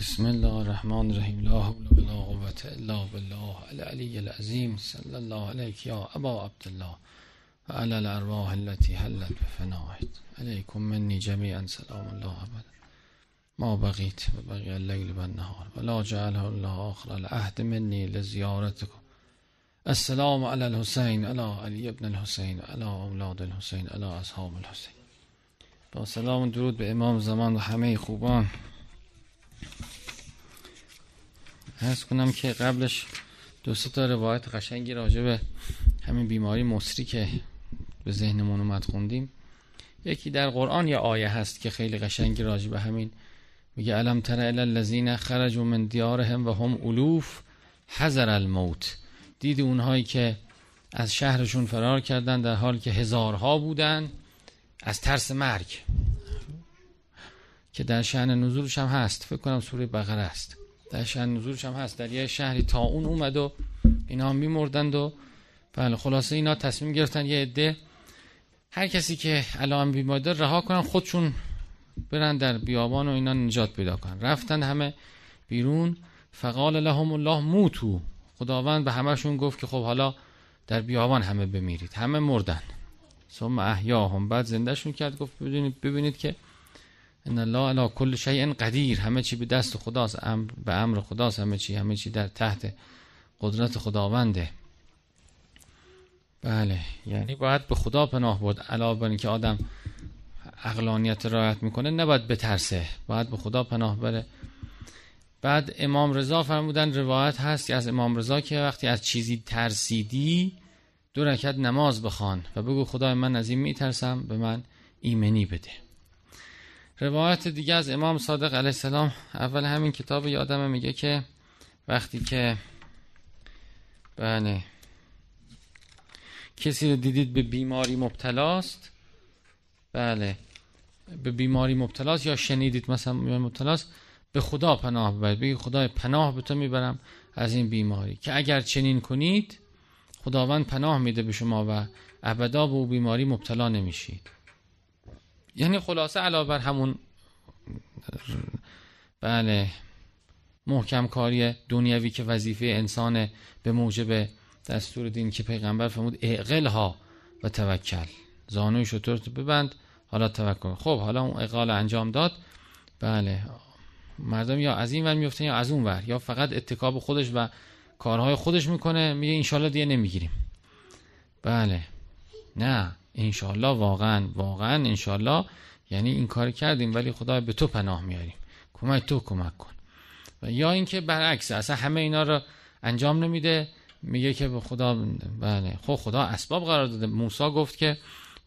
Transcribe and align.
بسم 0.00 0.26
الله 0.26 0.62
الرحمن 0.62 1.10
الرحيم. 1.10 1.40
لا 1.40 1.62
حول 1.62 1.86
ولا 1.92 2.12
قوة 2.12 2.60
إلا 2.64 2.98
بالله 3.12 3.56
العلي 3.72 4.18
العظيم. 4.18 4.76
صلى 4.76 5.18
الله 5.18 5.48
عليك 5.48 5.86
يا 5.86 6.08
أبا 6.16 6.32
عبد 6.44 6.64
الله 6.66 6.96
وعلى 7.68 7.98
الأرواح 7.98 8.50
التي 8.52 8.96
هلت 8.96 9.32
بفنائك 9.32 10.10
عليكم 10.38 10.80
مني 10.80 11.18
جميعا. 11.18 11.66
سلام 11.66 12.06
الله 12.14 12.34
أبدا. 12.46 12.72
ما 13.58 13.74
بغيت؟ 13.74 14.20
وبقي 14.38 14.76
الليل 14.76 15.18
والنهار. 15.18 15.66
ولا 15.76 16.02
جعله 16.02 16.48
الله 16.48 16.90
آخر 16.90 17.16
العهد 17.16 17.60
مني 17.60 18.06
لزيارتكم. 18.06 19.00
السلام 19.88 20.44
على 20.44 20.66
الحسين 20.66 21.24
على 21.24 21.42
علي 21.42 21.90
بن 21.90 22.04
الحسين 22.06 22.60
على 22.60 22.84
أولاد 22.84 23.42
الحسين 23.42 23.84
على 23.90 24.06
أصحاب 24.20 24.56
الحسين. 24.56 24.96
با 25.92 26.04
سلام 26.04 26.42
و 26.42 26.50
درود 26.50 26.76
به 26.76 26.90
امام 26.90 27.18
زمان 27.18 27.56
و 27.56 27.58
همه 27.58 27.96
خوبان. 27.96 28.46
هست 31.80 32.04
کنم 32.04 32.32
که 32.32 32.52
قبلش 32.52 33.06
دو 33.64 33.74
تا 33.74 34.06
روایت 34.06 34.54
قشنگی 34.54 34.94
راجع 34.94 35.22
به 35.22 35.40
همین 36.02 36.28
بیماری 36.28 36.62
مصری 36.62 37.04
که 37.04 37.28
به 38.04 38.12
ذهنمون 38.12 38.60
اومد 38.60 38.84
خوندیم. 38.84 39.32
یکی 40.04 40.30
در 40.30 40.50
قرآن 40.50 40.88
یا 40.88 40.98
آیه 40.98 41.28
هست 41.28 41.60
که 41.60 41.70
خیلی 41.70 41.98
قشنگی 41.98 42.42
راجع 42.42 42.70
به 42.70 42.80
همین. 42.80 43.10
میگه 43.76 43.94
علم 43.94 44.20
تر 44.20 44.40
الی 44.40 44.60
الذین 44.60 45.16
خرجوا 45.16 45.64
من 45.64 45.84
دیارهم 45.84 46.46
و 46.46 46.52
هم 46.52 46.86
الوف 46.86 47.40
حذر 47.88 48.28
الموت. 48.28 48.96
دید 49.40 49.60
اونهایی 49.60 50.02
که 50.02 50.36
از 50.92 51.14
شهرشون 51.14 51.66
فرار 51.66 52.00
کردن 52.00 52.40
در 52.40 52.54
حال 52.54 52.78
که 52.78 52.90
هزارها 52.90 53.58
بودن 53.58 54.10
از 54.82 55.00
ترس 55.00 55.30
مرگ. 55.30 55.78
که 57.72 57.84
در 57.84 58.02
شهن 58.02 58.44
نزولش 58.44 58.78
هم 58.78 58.86
هست. 58.86 59.24
فکر 59.24 59.36
کنم 59.36 59.60
سوره 59.60 59.86
بقره 59.86 60.20
است. 60.20 60.59
در 60.90 61.04
شهن 61.04 61.36
نزولش 61.36 61.64
هم 61.64 61.72
هست. 61.72 61.98
در 61.98 62.12
یه 62.12 62.26
شهری 62.26 62.62
تا 62.62 62.78
اون 62.78 63.04
اومد 63.04 63.36
و 63.36 63.52
اینا 64.08 64.28
هم 64.28 64.36
میمردند 64.36 64.94
و 64.94 65.12
بله 65.72 65.96
خلاصه 65.96 66.36
اینا 66.36 66.54
تصمیم 66.54 66.92
گرفتن 66.92 67.26
یه 67.26 67.42
عده 67.42 67.76
هر 68.70 68.86
کسی 68.86 69.16
که 69.16 69.44
الان 69.58 69.92
بیماری 69.92 70.22
داره 70.22 70.38
رها 70.38 70.60
کنن 70.60 70.82
خودشون 70.82 71.34
برن 72.10 72.36
در 72.36 72.58
بیابان 72.58 73.08
و 73.08 73.10
اینا 73.10 73.32
نجات 73.32 73.72
پیدا 73.72 73.96
کنن. 73.96 74.20
رفتن 74.20 74.62
همه 74.62 74.94
بیرون. 75.48 75.96
فقال 76.32 76.80
لهم 76.80 77.12
الله 77.12 77.40
موتو. 77.40 78.00
خداوند 78.38 78.84
به 78.84 78.92
همهشون 78.92 79.36
گفت 79.36 79.60
که 79.60 79.66
خب 79.66 79.82
حالا 79.82 80.14
در 80.66 80.80
بیابان 80.80 81.22
همه 81.22 81.46
بمیرید. 81.46 81.92
همه 81.94 82.18
مردن. 82.18 82.62
ثم 83.32 83.58
احیاهم. 83.58 84.28
بعد 84.28 84.44
زندهشون 84.44 84.92
کرد. 84.92 85.18
گفت 85.18 85.38
ببینید 85.38 85.80
ببینید 85.80 86.16
که 86.16 86.34
ان 87.26 87.38
الله 87.38 87.68
علی 87.68 87.88
کل 87.94 88.16
شیء 88.16 88.52
قدیر 88.52 89.00
همه 89.00 89.22
چی 89.22 89.36
به 89.36 89.44
دست 89.44 89.76
خداست. 89.76 90.24
امر 90.24 90.50
به 90.64 90.74
امر 90.74 91.00
خداست. 91.00 91.40
همه 91.40 91.58
چی 91.58 91.74
همه 91.74 91.96
چی 91.96 92.10
در 92.10 92.28
تحت 92.28 92.74
قدرت 93.40 93.78
خداونده. 93.78 94.50
بله 96.42 96.80
یعنی 97.06 97.34
باید 97.34 97.66
به 97.66 97.74
خدا 97.74 98.06
پناه 98.06 98.40
بود 98.40 98.60
علاوه 98.60 99.00
بر 99.00 99.08
اینکه 99.08 99.28
آدم 99.28 99.58
اقلانیت 100.64 101.26
رعایت 101.26 101.62
می‌کنه 101.62 101.90
نباید 101.90 102.28
بترسه. 102.28 102.86
باید 103.06 103.30
به 103.30 103.36
خدا 103.36 103.64
پناه 103.64 103.96
بره. 103.96 104.26
بعد 105.42 105.74
امام 105.78 106.12
رضا 106.12 106.42
فرمودن 106.42 106.94
روایت 106.94 107.40
هست 107.40 107.66
که 107.66 107.74
از 107.74 107.88
امام 107.88 108.16
رضا 108.16 108.40
که 108.40 108.60
وقتی 108.60 108.86
از 108.86 109.04
چیزی 109.04 109.42
ترسیدی 109.46 110.52
دو 111.14 111.24
رکعت 111.24 111.54
نماز 111.54 112.02
بخوان 112.02 112.44
و 112.56 112.62
بگو 112.62 112.84
خدای 112.84 113.14
من 113.14 113.36
از 113.36 113.48
این 113.48 113.58
میترسم 113.58 114.22
به 114.22 114.36
من 114.36 114.62
ایمنی 115.00 115.46
بده. 115.46 115.70
روایت 117.00 117.48
دیگه 117.48 117.74
از 117.74 117.90
امام 117.90 118.18
صادق 118.18 118.54
علیه 118.54 118.66
السلام 118.66 119.12
اول 119.34 119.64
همین 119.64 119.92
کتاب 119.92 120.26
یادمه 120.26 120.68
میگه 120.68 120.92
که 120.92 121.24
وقتی 121.88 122.20
که 122.20 122.56
بله 124.16 124.62
کسی 126.56 126.90
رو 126.90 126.96
دیدید 126.96 127.32
به 127.32 127.42
بیماری 127.42 127.96
مبتلاست 127.96 128.90
بله 129.92 130.36
به 131.22 131.30
بیماری 131.30 131.74
مبتلاست 131.74 132.26
یا 132.26 132.36
شنیدید 132.36 132.90
مثلا 132.90 133.12
مبتلاست 133.14 133.92
به 134.32 134.40
خدا 134.40 134.76
پناه 134.76 135.16
ببرید 135.16 135.40
بگید 135.40 135.56
خدای 135.56 135.88
پناه 135.88 136.34
به 136.34 136.42
تو 136.42 136.54
می‌برم 136.54 136.98
از 137.34 137.54
این 137.54 137.68
بیماری 137.68 138.16
که 138.16 138.36
اگر 138.36 138.60
چنین 138.60 139.00
کنید 139.00 139.58
خداوند 140.24 140.66
پناه 140.66 140.98
میده 140.98 141.22
به 141.22 141.32
شما 141.32 141.66
و 141.68 141.86
ابدا 142.22 142.66
به 142.66 142.72
او 142.72 142.86
بیماری 142.86 143.24
مبتلا 143.24 143.68
نمیشید. 143.68 144.30
یعنی 145.56 145.78
خلاصه 145.78 146.20
علاوه 146.20 146.48
بر 146.48 146.58
همون 146.58 146.94
بله 149.20 149.70
محکم 150.66 151.06
کاری 151.06 151.54
دنیوی 151.68 152.10
که 152.10 152.22
وظیفه 152.22 152.66
انسان 152.66 153.28
به 153.62 153.72
موجب 153.72 154.28
دستور 154.66 155.08
دین 155.08 155.30
که 155.30 155.42
پیغمبر 155.42 155.88
فرمود 155.88 156.18
اقلها 156.22 156.96
و 157.42 157.48
توکل. 157.48 158.06
زانوی 158.48 158.86
شطور 158.86 159.18
ببند 159.18 159.74
حالا 160.06 160.28
توکل. 160.28 160.74
خب 160.74 161.00
حالا 161.00 161.22
اون 161.22 161.42
اقال 161.42 161.70
انجام 161.70 162.10
داد. 162.10 162.32
بله 163.00 163.42
مردم 164.18 164.58
یا 164.58 164.74
از 164.74 164.92
این 164.92 165.04
ور 165.04 165.14
میفتن 165.14 165.44
یا 165.44 165.54
از 165.54 165.70
اون 165.70 165.84
ور 165.84 166.02
یا 166.06 166.18
فقط 166.18 166.52
اتکاب 166.52 166.98
خودش 166.98 167.30
و 167.34 167.48
کارهای 167.98 168.34
خودش 168.34 168.66
می‌کنه 168.68 169.14
میگه 169.14 169.34
انشالله 169.34 169.70
دیگه 169.70 169.84
نمی‌گیریم. 169.84 170.30
بله. 171.42 171.80
نه. 172.56 172.96
انشالله 173.14 173.68
واقعا 173.68 174.28
واقعا 174.34 174.74
انشالله 174.74 175.44
یعنی 175.90 176.10
این 176.10 176.26
کار 176.26 176.50
کردیم 176.50 176.94
ولی 176.94 177.12
خدا 177.12 177.40
به 177.40 177.52
تو 177.52 177.66
پناه 177.66 178.02
میاریم. 178.02 178.34
کمک 178.72 179.06
تو 179.06 179.20
کمک 179.20 179.58
کن. 179.58 179.70
و 180.42 180.50
یا 180.50 180.70
اینکه 180.70 181.00
برعکس 181.00 181.50
اصلا 181.50 181.76
همه 181.76 182.00
اینا 182.00 182.22
رو 182.22 182.40
انجام 182.82 183.24
نمیده. 183.24 183.68
میگه 184.02 184.34
که 184.34 184.48
به 184.48 184.60
خدا 184.60 184.94
بله 185.40 185.78
خب 185.86 185.96
خدا 185.96 186.22
اسباب 186.22 186.64
قرار 186.64 186.86
داده. 186.86 187.06
موسی 187.06 187.50
گفت 187.50 187.76
که 187.76 187.98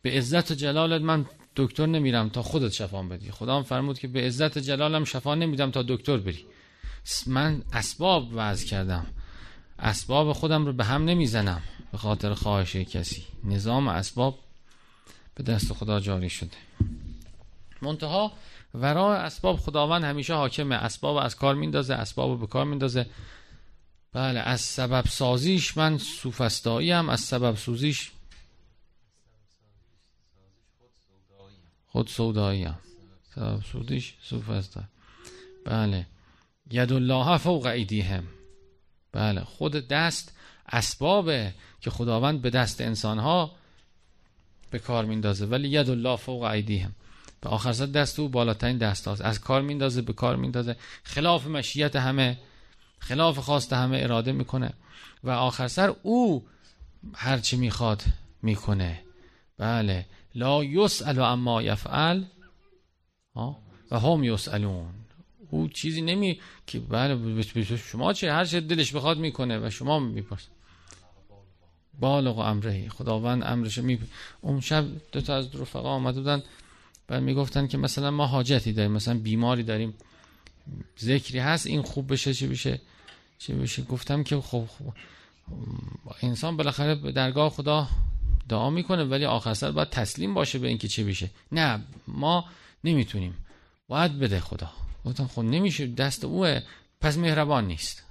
به 0.01 0.11
عزت 0.11 0.51
و 0.51 0.53
جلالت 0.55 1.01
من 1.01 1.25
دکتر 1.55 1.85
نمیرم 1.85 2.29
تا 2.29 2.41
خودت 2.41 2.71
شفا 2.71 3.03
بدی. 3.03 3.31
خدا 3.31 3.57
هم 3.57 3.63
فرمود 3.63 3.99
که 3.99 4.07
به 4.07 4.21
عزت 4.21 4.57
جلالم 4.57 5.03
شفا 5.03 5.35
نمیدم 5.35 5.71
تا 5.71 5.83
دکتر 5.83 6.17
بری. 6.17 6.45
من 7.27 7.63
اسباب 7.73 8.27
وضع 8.33 8.67
کردم. 8.67 9.05
اسباب 9.79 10.33
خودم 10.33 10.65
رو 10.65 10.73
به 10.73 10.83
هم 10.83 11.05
نمی‌زنم 11.05 11.61
به 11.91 11.97
خاطر 11.97 12.33
خواهش 12.33 12.75
کسی. 12.75 13.23
نظام 13.43 13.87
اسباب 13.87 14.39
به 15.35 15.43
دست 15.43 15.73
خدا 15.73 15.99
جاری 15.99 16.29
شده. 16.29 16.57
منتها 17.81 18.31
ورای 18.73 19.17
اسباب 19.17 19.57
خداوند 19.57 20.03
همیشه 20.03 20.33
حاکمه. 20.33 20.75
اسباب 20.75 21.15
از 21.15 21.35
کار 21.35 21.55
میندازه 21.55 21.93
اسباب 21.93 22.39
به 22.39 22.47
کار 22.47 22.65
میندازه. 22.65 23.05
بله 24.13 24.39
از 24.39 24.61
سبب 24.61 25.05
سازیش 25.07 25.77
من 25.77 25.97
سوفستایی 25.97 26.91
هم 26.91 27.09
از 27.09 27.19
سبب 27.19 27.55
سوزیش 27.55 28.11
خود 31.87 32.07
سودایی 32.07 32.63
هم 32.63 32.79
سبب 33.35 33.61
سودیش 33.71 34.13
سوفستایی. 34.21 34.85
بله 35.65 36.07
ید 36.71 36.93
الله 36.93 37.37
فوق 37.37 37.65
ایدیهم. 37.65 38.23
بله 39.11 39.41
خود 39.41 39.87
دست 39.87 40.33
اسبابه 40.69 41.53
که 41.81 41.89
خداوند 41.89 42.41
به 42.41 42.49
دست 42.49 42.81
انسانها 42.81 43.55
به 44.73 44.79
کار 44.79 45.05
میندازه 45.05 45.45
ولی 45.45 45.69
ید 45.69 45.89
الله 45.89 46.15
فوق 46.15 46.43
ایدیهم. 46.43 46.95
به 47.41 47.49
آخر 47.49 47.73
سر 47.73 47.85
دست 47.85 48.19
او 48.19 48.29
بالاترین 48.29 48.77
دست 48.77 49.07
هاست. 49.07 49.21
از 49.21 49.39
کار 49.39 49.61
میندازه 49.61 50.01
به 50.01 50.13
کار 50.13 50.35
میندازه. 50.35 50.75
خلاف 51.03 51.47
مشیت 51.47 51.95
همه 51.95 52.37
خلاف 52.99 53.39
خواست 53.39 53.73
همه 53.73 53.97
اراده 54.03 54.31
می‌کنه. 54.31 54.73
و 55.23 55.29
آخر 55.29 55.67
سر 55.67 55.93
او 56.03 56.43
هرچی 57.13 57.57
می‌خواد 57.57 58.03
می‌کنه. 58.41 59.01
بله. 59.57 60.05
لا 60.35 60.63
یسأل 60.63 61.19
اما 61.19 61.61
یفعل. 61.61 62.23
و 63.91 63.99
هم 63.99 64.23
یسألون. 64.23 64.93
او 65.49 65.67
چیزی 65.67 66.01
نمی 66.01 66.39
که 66.67 66.79
بله 66.79 67.41
شما 67.77 68.13
چه 68.13 68.31
هر 68.33 68.45
چه 68.45 68.61
دلش 68.61 68.95
بخواد 68.95 69.17
می‌کنه 69.17 69.67
و 69.67 69.69
شما 69.69 69.99
میپرس. 69.99 70.47
بالغ 71.99 72.37
و 72.37 72.41
امره 72.41 72.89
خداوند 72.89 73.43
امرش 73.43 73.77
می 73.77 73.99
اون 74.41 74.61
شب 74.61 74.85
دو 75.11 75.21
تا 75.21 75.35
از 75.35 75.55
رفقا 75.55 75.89
آمده 75.89 76.19
بودن 76.19 76.43
بعد 77.07 77.23
می‌گفتن 77.23 77.67
که 77.67 77.77
مثلا 77.77 78.11
ما 78.11 78.27
حاجتی 78.27 78.73
داریم 78.73 78.91
مثلا 78.91 79.19
بیماری 79.19 79.63
داریم. 79.63 79.93
ذکری 80.99 81.39
هست 81.39 81.67
این 81.67 81.81
خوب 81.81 82.13
بشه 82.13 82.33
چه 82.33 82.47
بشه؟ 82.47 82.81
چه 83.37 83.55
بشه؟ 83.55 83.83
گفتم 83.83 84.23
که 84.23 84.41
خب, 84.41 84.65
خب 84.65 84.93
انسان 86.21 86.57
بالاخره 86.57 86.95
به 86.95 87.11
درگاه 87.11 87.49
خدا 87.49 87.87
دعا 88.49 88.69
می‌کنه 88.69 89.03
ولی 89.03 89.25
آخر 89.25 89.53
سر 89.53 89.71
باید 89.71 89.89
تسلیم 89.89 90.33
باشه 90.33 90.59
به 90.59 90.67
اینکه 90.67 90.87
چه 90.87 91.03
بشه. 91.03 91.29
نه 91.51 91.81
ما 92.07 92.45
نمی‌تونیم. 92.83 93.37
باید 93.87 94.19
بده 94.19 94.39
خدا. 94.39 94.71
گفتم 95.05 95.27
خب 95.27 95.41
نمیشه 95.41 95.87
دست 95.87 96.25
اوه 96.25 96.61
پس 97.01 97.17
مهربان 97.17 97.67
نیست. 97.67 98.03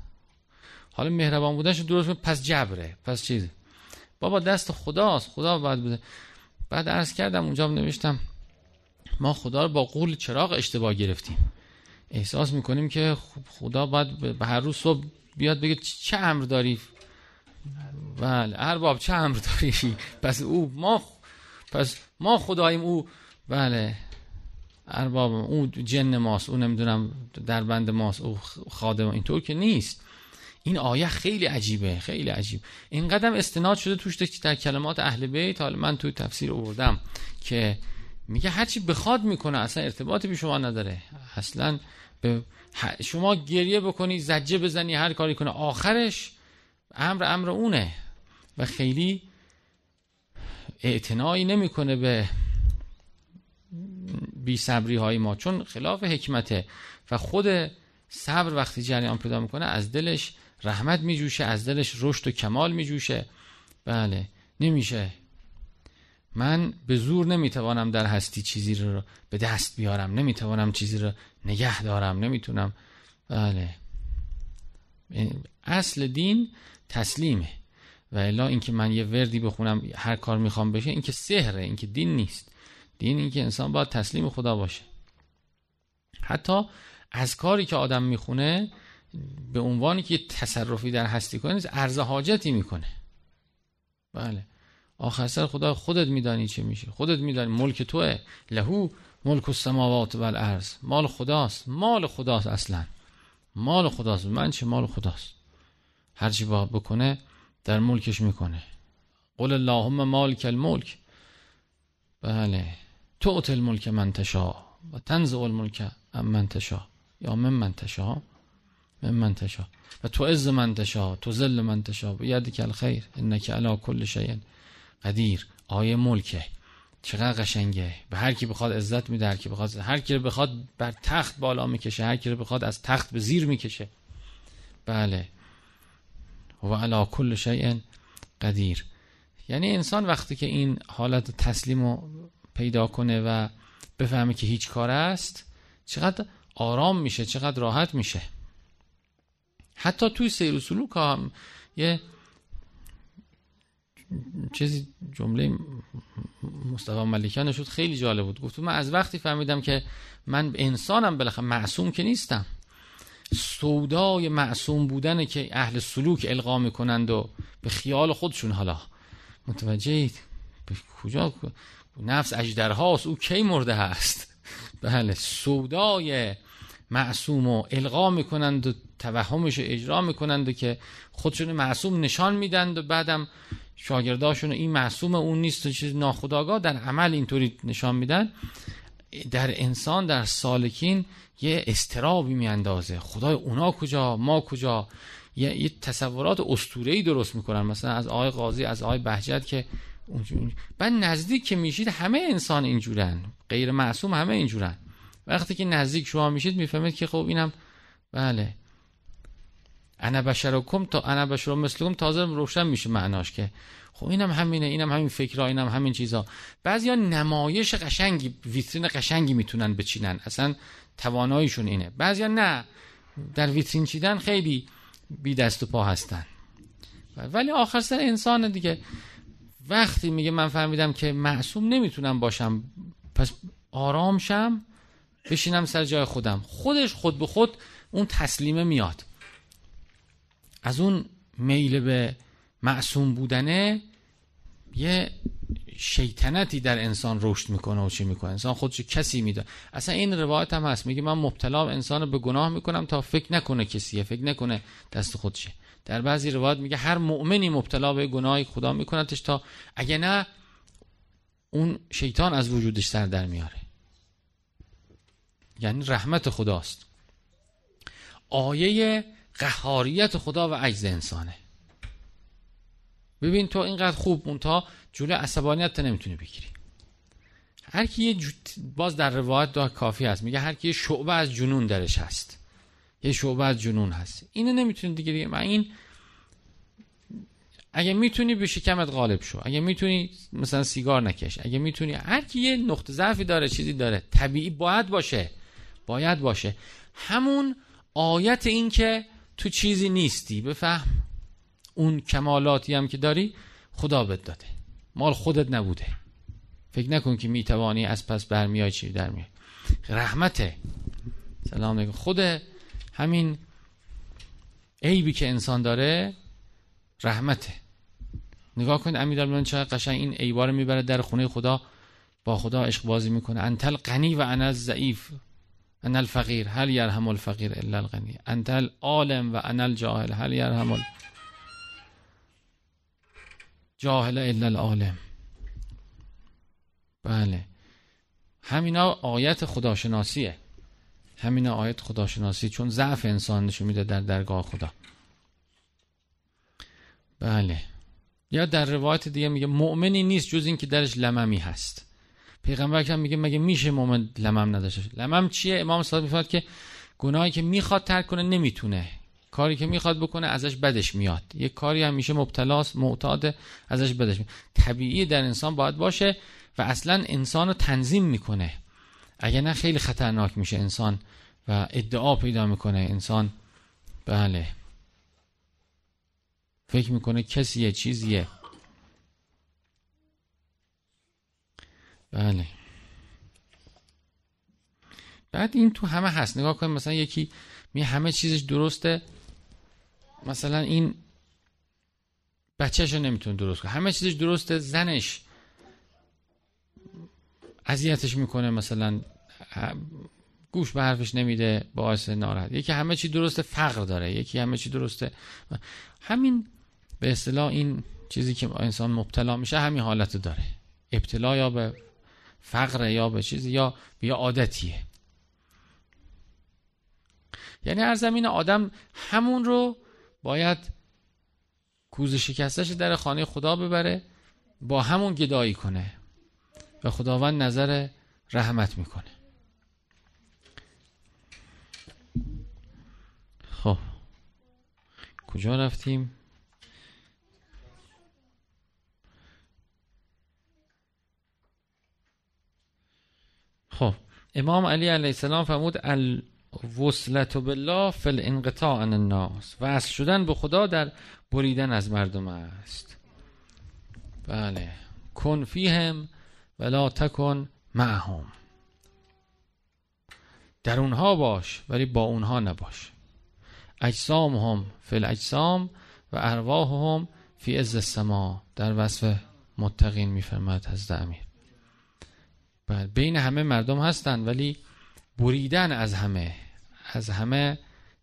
حالا 0.93 1.11
مهربان 1.11 1.57
بودنش 1.57 1.81
درست 1.81 2.11
پس 2.11 2.43
جبره. 2.43 2.97
پس 3.05 3.23
چیز؟ 3.23 3.49
بابا 4.23 4.41
دست 4.41 4.73
خداست 4.73 5.31
خدا 5.31 5.59
باید 5.59 5.85
بده 5.85 5.99
بعد 6.71 6.89
عرض 6.89 7.13
کردم 7.15 7.45
اونجا 7.45 7.69
نوشتم 7.69 8.19
ما 9.21 9.33
خدا 9.33 9.63
رو 9.63 9.69
با 9.69 9.85
قول 9.85 10.15
چراغ 10.15 10.53
اشتباه 10.53 10.95
گرفتیم. 10.95 11.39
احساس 12.11 12.53
می‌کنیم 12.53 12.89
که 12.89 13.17
خدا 13.49 13.87
باید 13.87 14.39
به 14.39 14.47
هر 14.47 14.61
روز 14.61 14.77
صبح 14.77 15.05
بیاد 15.37 15.61
بگه 15.61 15.75
چه 15.75 16.17
امر 16.17 16.45
داری؟ 16.45 16.79
بله 18.21 18.55
ارباب 18.59 18.99
چه 18.99 19.13
امر 19.13 19.37
داری؟ 19.37 19.75
پس 20.23 20.43
او 20.43 20.73
ما 20.75 21.03
پس 21.73 21.97
ما 22.21 22.39
خداییم 22.39 22.81
او. 22.81 23.09
بله 23.49 23.97
ارباب 24.89 25.33
او 25.33 25.67
جن 25.67 26.17
ماست 26.17 26.51
او 26.51 26.57
نمی‌دونم 26.57 27.11
در 27.47 27.63
بند 27.63 27.91
ماست 27.91 28.21
او 28.21 28.39
خادم 28.71 29.09
اینطور 29.09 29.41
که 29.41 29.55
نیست. 29.55 30.01
این 30.63 30.79
آیه 30.79 31.09
خیلی 31.09 31.47
عجیبه 31.47 31.99
خیلی 31.99 32.31
عجیب. 32.31 32.61
این 32.91 33.09
قدم 33.09 33.33
استناد 33.33 33.79
شده 33.79 33.97
توش 33.97 34.17
در 34.17 34.55
کلمات 34.55 34.99
اهل 34.99 35.27
بیت 35.27 35.61
حالا 35.61 35.77
من 35.77 35.97
توی 35.97 36.13
تفسیر 36.13 36.53
آوردم 36.53 37.01
که 37.41 37.79
میگه 38.29 38.51
هرچی 38.51 38.81
بخواد 38.81 39.25
می‌کنه 39.25 39.59
اصلا 39.59 39.83
ارتباطی 39.83 40.29
به 40.29 40.37
شما 40.37 40.59
نداره. 40.59 40.99
اصلا 41.37 41.79
به 42.21 42.43
شما 43.03 43.35
گریه 43.35 43.81
بکنی 43.81 44.21
زجه 44.21 44.59
بزنی 44.59 44.95
هر 44.95 45.13
کاری 45.13 45.35
کنه 45.35 45.51
آخرش 45.51 46.33
امر 46.95 47.25
امر 47.25 47.51
اونه. 47.51 47.95
و 48.59 48.67
خیلی 48.67 49.23
اعتنایی 50.83 51.45
نمی‌کنه 51.45 51.97
به 51.97 52.29
بی 54.37 54.57
صبری 54.57 54.97
های 54.97 55.19
ما. 55.19 55.35
چون 55.35 55.65
خلاف 55.65 56.05
حکمته. 56.05 56.65
و 57.11 57.19
خود 57.19 57.47
صبر 58.09 58.55
وقتی 58.55 58.83
جریان 58.83 59.19
پیدا 59.19 59.41
می‌کنه 59.41 59.65
از 59.65 59.93
دلش 59.93 60.35
رحمت 60.65 61.01
میجوشه 61.01 61.45
از 61.45 61.69
دلش 61.69 61.97
رشد 62.01 62.29
و 62.29 62.31
کمال 62.31 62.73
میجوشه. 62.73 63.27
بله 63.85 64.29
نمیشه. 64.61 65.11
من 66.35 66.75
به 66.87 66.97
زور 66.97 67.27
نمی‌توانم 67.27 67.91
در 67.91 68.07
هستی 68.07 68.43
چیزی 68.43 68.75
رو 68.75 69.03
به 69.31 69.39
دست 69.39 69.77
بیارم 69.77 70.15
نمی‌توانم 70.15 70.73
چیزی 70.73 70.99
رو 70.99 71.13
نگه 71.45 71.83
دارم 71.83 72.19
نمی‌تونم. 72.19 72.73
بله. 73.29 73.75
اصل 75.65 76.07
دین 76.07 76.49
تسلیمه. 76.89 77.49
و 78.13 78.19
الا 78.19 78.47
اینکه 78.47 78.73
من 78.73 78.93
یه 78.93 79.05
وردی 79.05 79.41
بخونم 79.41 79.83
هر 79.95 80.17
کار 80.17 80.39
می‌خوام 80.39 80.73
بشه 80.73 80.91
اینکه 80.91 81.13
سحره 81.13 81.63
اینکه 81.63 81.87
دین 81.87 82.17
نیست. 82.17 82.53
دین 82.99 83.19
اینکه 83.19 83.43
انسان 83.43 83.73
باید 83.73 83.89
تسلیم 83.89 84.29
خدا 84.29 84.57
باشه. 84.57 84.83
حتی 86.23 86.63
از 87.13 87.37
کاری 87.37 87.67
که 87.67 87.77
آدم 87.77 88.03
می‌خونه 88.03 88.71
به 89.53 89.61
عنوانی 89.61 90.03
که 90.03 90.19
تصرفی 90.19 90.91
در 90.91 91.07
هستی 91.07 91.39
کنه 91.39 91.61
ارز 91.73 91.99
حاجتی 91.99 92.53
می‌کنه. 92.53 92.87
بله. 94.15 94.47
آخر 94.99 95.27
سر 95.27 95.47
خدا 95.47 95.75
خودت 95.75 96.09
میدانی 96.09 96.49
چه 96.49 96.63
میشه. 96.63 96.91
خودت 96.91 97.19
میدانی 97.19 97.53
ملک 97.53 97.83
توه. 97.83 98.19
لهو 98.51 98.89
ملک 99.25 99.49
السماوات 99.49 100.15
و 100.15 100.23
الارض 100.23 100.75
مال 100.83 101.07
خداست. 101.07 101.69
مال 101.69 102.07
خداست 102.07 102.47
اصلا. 102.47 102.85
مال 103.55 103.89
خداست. 103.89 104.27
من 104.27 104.51
چه 104.51 104.67
مال 104.67 104.87
خداست؟ 104.87 105.35
هرچی 106.15 106.45
با 106.45 106.67
بکنه 106.67 107.19
در 107.65 107.79
ملکش 107.81 108.21
می‌کنه. 108.21 108.63
قل 109.37 109.53
اللهم 109.53 110.05
مالک 110.05 110.45
الملک. 110.45 110.99
بله. 112.23 112.75
تو 113.21 113.43
الملک 113.49 113.89
من 113.89 114.13
تشا 114.13 114.55
و 114.93 114.99
تنزع 114.99 115.39
الملک 115.39 115.91
من 116.15 116.49
تشا 116.49 116.87
یا 117.21 117.35
من 117.35 117.49
من 117.49 117.73
تشا 117.73 118.23
من 119.11 119.35
تشا 119.35 119.67
و 120.05 120.09
تو 120.09 120.25
عز 120.25 120.49
من 120.49 120.75
تشا 120.75 121.17
تو 121.17 121.33
ذل 121.33 121.61
من 121.61 121.83
تشا 121.83 122.15
و 122.15 122.25
یدک 122.25 122.61
الخیر 122.61 123.05
انک 123.17 123.51
علی 123.51 123.77
کل 123.77 124.05
شیء 124.05 124.37
قدیر. 125.05 125.47
آیه 125.69 125.97
ملکه. 125.97 126.45
چقدر 127.03 127.43
قشنگه. 127.43 127.95
به 128.11 128.17
هر 128.17 128.33
کی 128.33 128.47
بخواد 128.47 128.73
عزت 128.73 129.11
میده 129.11 129.27
هر 129.27 129.37
کی 129.37 129.49
بخواد 129.49 129.77
هر 129.77 129.99
کی 129.99 130.19
بخواد 130.19 130.51
بر 130.79 130.93
تخت 131.03 131.39
بالا 131.39 131.67
می‌کشه 131.67 132.05
هر 132.05 132.17
کی 132.17 132.35
بخواد 132.35 132.65
از 132.65 132.83
تخت 132.83 133.11
به 133.11 133.19
زیر 133.19 133.47
می‌کشه. 133.47 133.89
بله. 134.87 135.29
و 136.63 136.75
علا 136.75 137.05
کل 137.05 137.35
شیء 137.35 137.75
قدیر. 138.41 138.85
یعنی 139.49 139.71
انسان 139.71 140.07
وقتی 140.07 140.37
که 140.37 140.47
این 140.47 140.79
حالت 140.89 141.31
تسلیم 141.31 141.83
رو 141.83 142.09
پیدا 142.55 142.87
کنه 142.87 143.21
و 143.21 143.49
بفهمه 143.99 144.35
که 144.35 144.47
هیچ 144.47 144.69
کار 144.69 144.91
است 144.91 145.45
چقدر 145.87 146.25
آرام 146.55 147.01
میشه 147.01 147.25
چقدر 147.25 147.61
راحت 147.61 147.95
میشه. 147.95 148.23
حتی 149.83 150.11
توی 150.11 150.29
سیر 150.29 150.55
و 150.55 150.61
سلوک 150.61 150.91
هم 150.97 151.31
یه 151.77 152.01
چیزی 154.53 154.87
جمله 155.13 155.59
مصطفی 156.73 157.05
ملکیان 157.05 157.53
شد 157.53 157.65
خیلی 157.65 157.97
جالب 157.97 158.27
بود. 158.27 158.41
گفت 158.41 158.59
من 158.59 158.75
از 158.75 158.93
وقتی 158.93 159.19
فهمیدم 159.19 159.61
که 159.61 159.83
من 160.27 160.53
انسانم 160.55 161.19
بالاخره 161.19 161.45
معصوم 161.45 161.91
که 161.91 162.03
نیستم. 162.03 162.47
سودای 163.35 164.29
معصوم 164.29 164.87
بودن 164.87 165.25
که 165.25 165.49
اهل 165.53 165.79
سلوک 165.79 166.27
القا 166.29 166.59
می‌کنند 166.59 167.11
و 167.11 167.31
به 167.63 167.71
خیال 167.71 168.13
خودشون 168.13 168.53
حالا. 168.53 168.79
متوجهید؟ 169.49 170.19
به 170.67 170.75
کجا؟ 171.03 171.35
نفس 172.03 172.33
اجدرهاست. 172.33 173.07
او 173.07 173.17
کی 173.17 173.43
مرده 173.43 173.75
هست 173.75 174.35
بله 174.83 175.15
سودای 175.15 176.35
معصوم 176.93 177.47
و 177.47 177.63
القا 177.71 178.11
می‌کنند 178.11 178.67
و 178.67 178.73
توهمش 178.99 179.59
اجرا 179.59 180.01
می‌کنند 180.01 180.49
و 180.49 180.53
که 180.53 180.79
خودشون 181.13 181.53
معصوم 181.53 182.01
نشان 182.01 182.37
میدند 182.37 182.79
و 182.79 182.83
بعدم 182.83 183.29
شاگرداشون 183.77 184.53
این 184.53 184.71
معصوم 184.71 185.15
اون 185.15 185.41
نیست 185.41 185.67
و 185.67 185.71
چیز 185.71 185.97
ناخداگاه 185.97 186.59
در 186.59 186.77
عمل 186.77 187.13
اینطوری 187.13 187.57
نشان 187.65 187.95
میدن. 187.95 188.33
در 189.31 189.63
انسان 189.63 190.07
در 190.07 190.25
سالکین 190.25 191.05
یه 191.41 191.65
استرابی 191.67 192.35
میاندازه. 192.35 192.99
خدای 192.99 193.35
اونا 193.35 193.71
کجا؟ 193.71 194.17
ما 194.17 194.41
کجا؟ 194.41 194.89
یه, 195.37 195.63
یه 195.63 195.71
تصورات 195.81 196.41
اسطوره‌ای 196.41 197.03
درست 197.03 197.35
می‌کنن. 197.35 197.63
مثلا 197.63 197.93
از 197.93 198.07
آقای 198.07 198.31
قاضی 198.31 198.65
از 198.65 198.83
آقای 198.83 198.99
بهجت 198.99 199.47
که 199.47 199.65
بعد 200.79 200.93
نزدیک 200.93 201.45
که 201.45 201.57
میشید 201.57 201.89
همه 201.89 202.27
انسان 202.31 202.65
اینجورن. 202.65 203.21
غیر 203.49 203.71
معصوم 203.71 204.15
همه 204.15 204.35
اینجورن. 204.35 204.77
وقتی 205.27 205.55
که 205.55 205.65
نزدیک 205.65 206.07
شما 206.07 206.31
میشید 206.31 206.57
می‌فهمید 206.57 206.95
که 206.95 207.07
خب 207.07 207.25
اینم 207.29 207.53
بله. 208.13 208.55
انا 210.01 210.23
بشرکم 210.23 210.85
تا 210.85 211.01
انا 211.01 211.27
بشر 211.27 211.55
مثلکم 211.55 211.95
تازه 211.95 212.25
روشن 212.25 212.67
میشه 212.67 212.91
معناش 212.91 213.33
که. 213.33 213.51
خب 213.93 214.09
اینم 214.09 214.31
همینه 214.31 214.67
اینم 214.67 214.93
همین 214.93 215.09
فکرها 215.09 215.47
اینم 215.47 215.69
همین 215.69 215.93
چیزا 215.93 216.27
بعضیا 216.63 216.95
نمایش 216.95 217.75
قشنگی 217.75 218.35
ویترین 218.47 218.89
قشنگی 218.89 219.35
می‌تونن 219.35 219.75
بچینن. 219.75 220.21
اصلا 220.25 220.55
تواناییشون 220.99 221.67
اینه. 221.67 221.91
بعضیا 221.91 222.29
نه. 222.29 222.65
در 223.35 223.51
ویترین 223.51 223.85
چیدن 223.85 224.19
خیلی 224.19 224.67
بی 225.11 225.35
دست 225.35 225.63
و 225.63 225.67
پا 225.67 225.85
هستن. 225.85 226.27
ولی 227.33 227.51
آخر 227.51 227.81
سر 227.81 227.99
انسان 228.01 228.49
دیگه. 228.49 228.79
وقتی 229.69 230.11
میگه 230.11 230.31
من 230.31 230.49
فهمیدم 230.49 230.93
که 230.93 231.13
معصوم 231.13 231.69
نمی‌تونم 231.69 232.21
باشم 232.21 232.65
پس 233.15 233.33
آرام 233.71 234.19
شم 234.19 234.63
بشینم 235.31 235.65
سر 235.65 235.85
جای 235.85 236.05
خودم. 236.05 236.45
خودش 236.47 236.93
خود 236.93 237.19
به 237.19 237.27
خود 237.27 237.57
اون 237.91 238.07
تسلیمه 238.07 238.65
میاد. 238.65 239.05
از 240.63 240.81
اون 240.81 241.05
میل 241.39 241.81
به 241.81 242.17
معصوم 242.63 243.15
بودنه 243.15 243.83
یه 244.77 245.11
شیطنتی 245.77 246.61
در 246.61 246.79
انسان 246.79 247.19
رشد 247.23 247.49
می‌کنه 247.51 247.81
و 247.81 247.91
چی 247.91 248.05
می‌کنه. 248.05 248.31
انسان 248.31 248.55
خودش 248.55 248.81
کسی 248.81 249.23
میده. 249.23 249.45
اصلا 249.73 249.95
این 249.95 250.13
روایت 250.13 250.53
هم 250.53 250.65
هست. 250.65 250.87
میگه 250.87 251.03
من 251.03 251.13
مبتلا 251.13 251.71
انسان 251.71 252.11
به 252.11 252.19
گناه 252.19 252.49
می‌کنم 252.49 252.87
تا 252.87 253.01
فکر 253.01 253.33
نکنه 253.33 253.65
کسیه 253.65 254.03
فکر 254.03 254.23
نکنه 254.23 254.63
دست 254.93 255.17
خودشه. 255.17 255.53
در 255.85 256.03
بعضی 256.03 256.31
روایت 256.31 256.59
میگه 256.59 256.77
هر 256.77 256.99
مؤمنی 256.99 257.49
مبتلا 257.49 257.93
به 257.95 258.07
گناه 258.07 258.45
خدا 258.45 258.73
میکنتش 258.73 259.21
تا 259.21 259.43
اگه 259.77 259.99
نه 259.99 260.27
اون 261.51 261.79
شیطان 261.91 262.35
از 262.35 262.49
وجودش 262.49 262.87
سر 262.87 263.07
در 263.07 263.27
میاره. 263.27 263.62
یعنی 265.63 265.85
رحمت 265.85 266.31
خداست. 266.31 266.87
آیه 268.29 269.05
قهاریت 269.35 270.19
خدا 270.19 270.49
و 270.49 270.55
عجز 270.55 270.85
انسانه. 270.85 271.35
ببین 273.23 273.47
تو 273.47 273.59
اینقدر 273.59 273.97
خوب 273.97 274.29
مونتا 274.29 274.65
جلو 274.93 275.15
عصبانیت 275.15 275.81
نمی‌تونی 275.81 276.17
بگیری. 276.17 276.47
هر 277.65 277.87
کی 277.87 278.05
یه 278.05 278.17
باز 278.77 278.97
در 278.97 279.11
روایت 279.11 279.53
دا 279.53 279.69
کافی 279.69 280.05
هست. 280.05 280.23
میگه 280.23 280.39
هر 280.39 280.55
کی 280.55 280.69
یه 280.69 280.75
شعبه 280.75 281.13
از 281.13 281.33
جنون 281.33 281.67
درش 281.67 281.99
هست. 281.99 282.39
یه 283.03 283.13
شعبه 283.13 283.45
از 283.45 283.61
جنون 283.61 283.93
هست. 283.93 284.29
اینو 284.33 284.53
نمی‌تونی 284.53 284.95
دیگه 284.95 285.13
دیگه 285.13 285.27
من 285.27 285.39
این 285.39 285.67
اگه 287.73 287.93
می‌تونی 287.93 288.35
به 288.35 288.47
شکمت 288.47 288.89
غالب 288.89 289.23
شو. 289.23 289.41
اگه 289.43 289.61
می‌تونی 289.61 290.11
مثلا 290.33 290.63
سیگار 290.63 291.03
نکش. 291.03 291.39
اگه 291.43 291.59
می‌تونی 291.59 291.93
هر 291.93 292.21
کی 292.21 292.41
یه 292.41 292.57
نقطه 292.57 292.93
ضعفی 292.93 293.25
داره 293.25 293.49
چیزی 293.49 293.73
داره 293.73 294.03
طبیعی 294.11 294.51
باید 294.51 294.89
باشه. 294.89 295.31
باید 295.87 296.21
باشه. 296.21 296.55
همون 296.95 297.57
آیت 297.95 298.47
این 298.47 298.69
که 298.69 299.05
تو 299.37 299.49
چیزی 299.49 299.89
نیستی 299.89 300.41
بفهم. 300.41 301.03
اون 301.75 302.01
کمالاتی 302.01 302.75
هم 302.75 302.89
که 302.89 302.97
داری 302.97 303.35
خدا 303.73 304.05
بد 304.05 304.23
داده. 304.23 304.47
مال 304.95 305.13
خودت 305.13 305.51
نبوده. 305.51 305.87
فکر 306.71 306.91
نکن 306.91 307.17
که 307.17 307.29
می‌توانی 307.29 307.87
از 307.87 308.07
پس 308.07 308.27
برمیای 308.27 308.71
چی 308.71 308.93
در 308.93 309.11
میای. 309.11 309.27
رحمته. 309.89 310.57
سلام 311.51 311.79
علیکم. 311.79 311.93
خود 311.93 312.21
همین 312.93 313.39
عیبی 314.83 315.13
که 315.13 315.29
انسان 315.29 315.63
داره 315.63 316.15
رحمته. 317.05 317.53
نگاه 318.57 318.83
کنید 318.83 318.97
امیرالمومنین 318.97 319.45
چقدر 319.45 319.77
قشنگ 319.77 320.01
این 320.01 320.15
عیبا 320.15 320.45
رو 320.45 320.53
می‌بره 320.53 320.83
در 320.83 321.01
خونه 321.01 321.29
خدا 321.29 321.61
با 322.25 322.39
خدا 322.39 322.65
عشق 322.65 322.83
بازی 322.83 323.11
می‌کنه. 323.11 323.41
انتل 323.41 323.77
غنی 323.77 324.15
و 324.15 324.21
انا 324.21 324.53
ضعیف. 324.53 325.11
انا 325.85 325.99
الفقیر 325.99 326.49
هل 326.49 326.71
یرحم 326.71 327.09
الفقیر 327.09 327.53
الا 327.53 327.79
الغنی 327.79 328.19
انتل 328.27 328.69
عالم 328.81 329.35
و 329.35 329.41
انا 329.45 329.63
الجاهل 329.63 330.13
هل 330.13 330.33
یرحم 330.33 330.83
جاهل 333.79 334.19
الا 334.19 334.47
العالم؟ 334.47 334.99
بله. 337.05 337.45
همینا 338.43 338.91
آیت 338.93 339.45
خداشناسیه. 339.45 340.37
همینا 341.17 341.55
آیت 341.55 341.81
خداشناسی 341.81 342.49
چون 342.49 342.69
ضعف 342.71 343.05
انسان 343.05 343.47
نشون 343.47 343.67
میده 343.67 343.85
در 343.85 344.01
درگاه 344.01 344.43
خدا. 344.43 344.73
بله. 347.21 347.63
یا 348.31 348.47
در 348.47 348.65
روایت 348.65 349.09
دیگه 349.09 349.29
میگه 349.29 349.47
مؤمنی 349.47 350.03
نیست 350.03 350.29
جز 350.29 350.47
اینکه 350.47 350.67
درش 350.67 350.97
لممی 350.97 351.39
هست. 351.39 351.92
پیغمبر 352.43 352.83
که 352.83 352.97
میگه 352.97 353.17
مگه 353.17 353.39
میشه 353.39 353.71
مؤمن 353.71 354.09
لمم 354.19 354.57
نداشته 354.57 354.83
لمم 354.97 355.29
چیه؟ 355.29 355.61
امام 355.61 355.83
صادق 355.83 356.03
میفرماد 356.03 356.29
که 356.29 356.43
گناهی 356.99 357.31
که 357.31 357.43
می‌خواد 357.43 357.85
ترک 357.85 358.07
کنه 358.07 358.23
نمی‌تونه. 358.23 358.89
کاری 359.31 359.57
که 359.57 359.67
می‌خواد 359.67 359.99
بکنه 360.01 360.27
ازش 360.27 360.57
بدش 360.57 360.95
میاد. 360.95 361.23
یه 361.35 361.49
کاری 361.49 361.83
همیشه 361.83 362.13
مبتلاست 362.13 362.77
معتاد 362.77 363.35
ازش 363.69 363.95
بدش 363.95 364.17
میاد. 364.17 364.31
طبیعی 364.55 365.05
در 365.05 365.23
انسان 365.23 365.57
باید 365.57 365.77
باشه 365.77 366.17
و 366.59 366.63
اصلا 366.63 367.05
انسان 367.07 367.49
رو 367.49 367.55
تنظیم 367.55 368.05
می‌کنه. 368.05 368.53
اگر 369.19 369.41
نه 369.41 369.53
خیلی 369.53 369.79
خطرناک 369.79 370.39
میشه 370.39 370.59
انسان 370.59 370.99
و 371.49 371.67
ادعا 371.71 372.17
پیدا 372.17 372.47
می‌کنه. 372.47 372.87
انسان 372.91 373.33
بله. 374.07 374.47
فکر 376.69 376.93
می‌کنه 376.93 377.23
کسیه 377.23 377.73
چیزیه. 377.73 378.27
بله. 382.13 382.47
بعد 385.33 385.57
این 385.57 385.73
تو 385.73 385.87
همه 385.87 386.09
هست. 386.09 386.37
نگاه 386.37 386.57
کنیم 386.57 386.73
مثلا 386.73 386.93
یکی 386.93 387.31
می 387.75 387.83
همه 387.83 388.13
چیزش 388.13 388.41
درسته. 388.41 389.03
مثلا 390.27 390.59
این 390.59 390.95
بچهش 392.59 392.93
رو 392.95 393.01
نمی‌تونه 393.01 393.37
درست 393.37 393.61
کنه. 393.61 393.71
همه 393.71 393.93
چیزش 393.93 394.13
درسته 394.13 394.59
زنش 394.59 395.21
اذیتش 397.67 398.17
می‌کنه 398.17 398.51
مثلا 398.51 399.01
گوش 400.53 400.73
به 400.73 400.83
حرفش 400.83 401.15
نمیده 401.15 401.65
باعث 401.75 402.09
ناراحت. 402.09 402.53
یکی 402.53 402.73
همه 402.73 402.97
چی 402.97 403.09
درسته 403.09 403.43
فقر 403.43 403.85
داره. 403.85 404.13
یکی 404.13 404.39
همه 404.39 404.57
چی 404.57 404.71
درسته. 404.71 405.13
همین 406.01 406.47
به 407.01 407.13
اصطلاح 407.13 407.49
این 407.49 407.85
چیزی 408.09 408.35
که 408.35 408.61
انسان 408.61 408.91
مبتلا 408.91 409.37
میشه 409.37 409.59
همین 409.59 409.83
حالت 409.83 410.17
داره. 410.17 410.45
ابتلا 410.93 411.37
یا 411.37 411.51
به 411.51 411.75
فقر 412.43 412.91
یا 412.91 413.09
به 413.09 413.23
چیزی 413.23 413.51
یا 413.51 413.75
به 414.01 414.13
عادتیه. 414.13 414.83
یعنی 417.65 417.81
هر 417.81 417.95
زمین 417.95 418.27
آدم 418.27 418.71
همون 418.95 419.45
رو 419.45 419.77
باید 420.23 420.59
کوز 421.91 422.15
شکستش 422.15 422.69
در 422.69 422.97
خانه 422.97 423.25
خدا 423.25 423.57
ببره 423.57 424.03
با 424.61 424.83
همون 424.83 425.15
گدایی 425.15 425.55
کنه. 425.55 425.95
و 426.85 426.91
خداوند 426.91 427.43
نظر 427.43 427.89
رحمت 428.33 428.79
می‌کنه. 428.79 429.11
خب. 433.51 433.79
کجا 435.27 435.57
رفتیم؟ 435.57 436.11
خب. 443.91 443.95
امام 444.35 444.67
علی 444.67 444.89
علیه 444.89 445.07
السلام 445.07 445.45
فرمود 445.45 445.79
الوصلت 445.85 447.37
بالله 447.37 447.91
فی 447.91 448.09
الانقطاع 448.09 448.83
عن 448.83 448.93
الناس. 448.93 449.57
وصل 449.61 449.91
شدن 449.91 450.27
به 450.27 450.35
خدا 450.35 450.67
در 450.67 450.93
بریدن 451.33 451.73
از 451.73 451.91
مردم 451.91 452.29
است. 452.29 452.97
بله. 454.29 454.71
کن 455.15 455.45
فیهم 455.45 456.09
ولا 456.59 456.89
تکن 456.89 457.49
معهم. 457.75 458.25
در 460.65 460.81
اونها 460.81 461.15
باش 461.15 461.63
ولی 461.69 461.85
با 461.85 462.03
اونها 462.03 462.41
نباش. 462.41 462.93
اجسام 463.81 464.37
هم 464.37 464.67
فی 464.81 464.97
الاجسام 464.97 465.71
و 466.13 466.19
ارواح 466.23 466.69
هم 466.69 467.09
فی 467.37 467.59
از 467.59 467.75
السما. 467.75 468.43
در 468.57 468.85
وصف 468.85 469.17
متقین 469.59 470.09
میفرماد 470.09 470.67
حضرت 470.67 471.01
امیر. 471.01 471.32
بله. 472.73 472.87
بین 472.87 473.17
همه 473.17 473.43
مردم 473.43 473.81
هستند 473.81 474.27
ولی 474.27 474.57
بریدن 475.19 475.73
از 475.73 475.95
همه 475.95 476.35
از 476.93 477.11
همه 477.11 477.59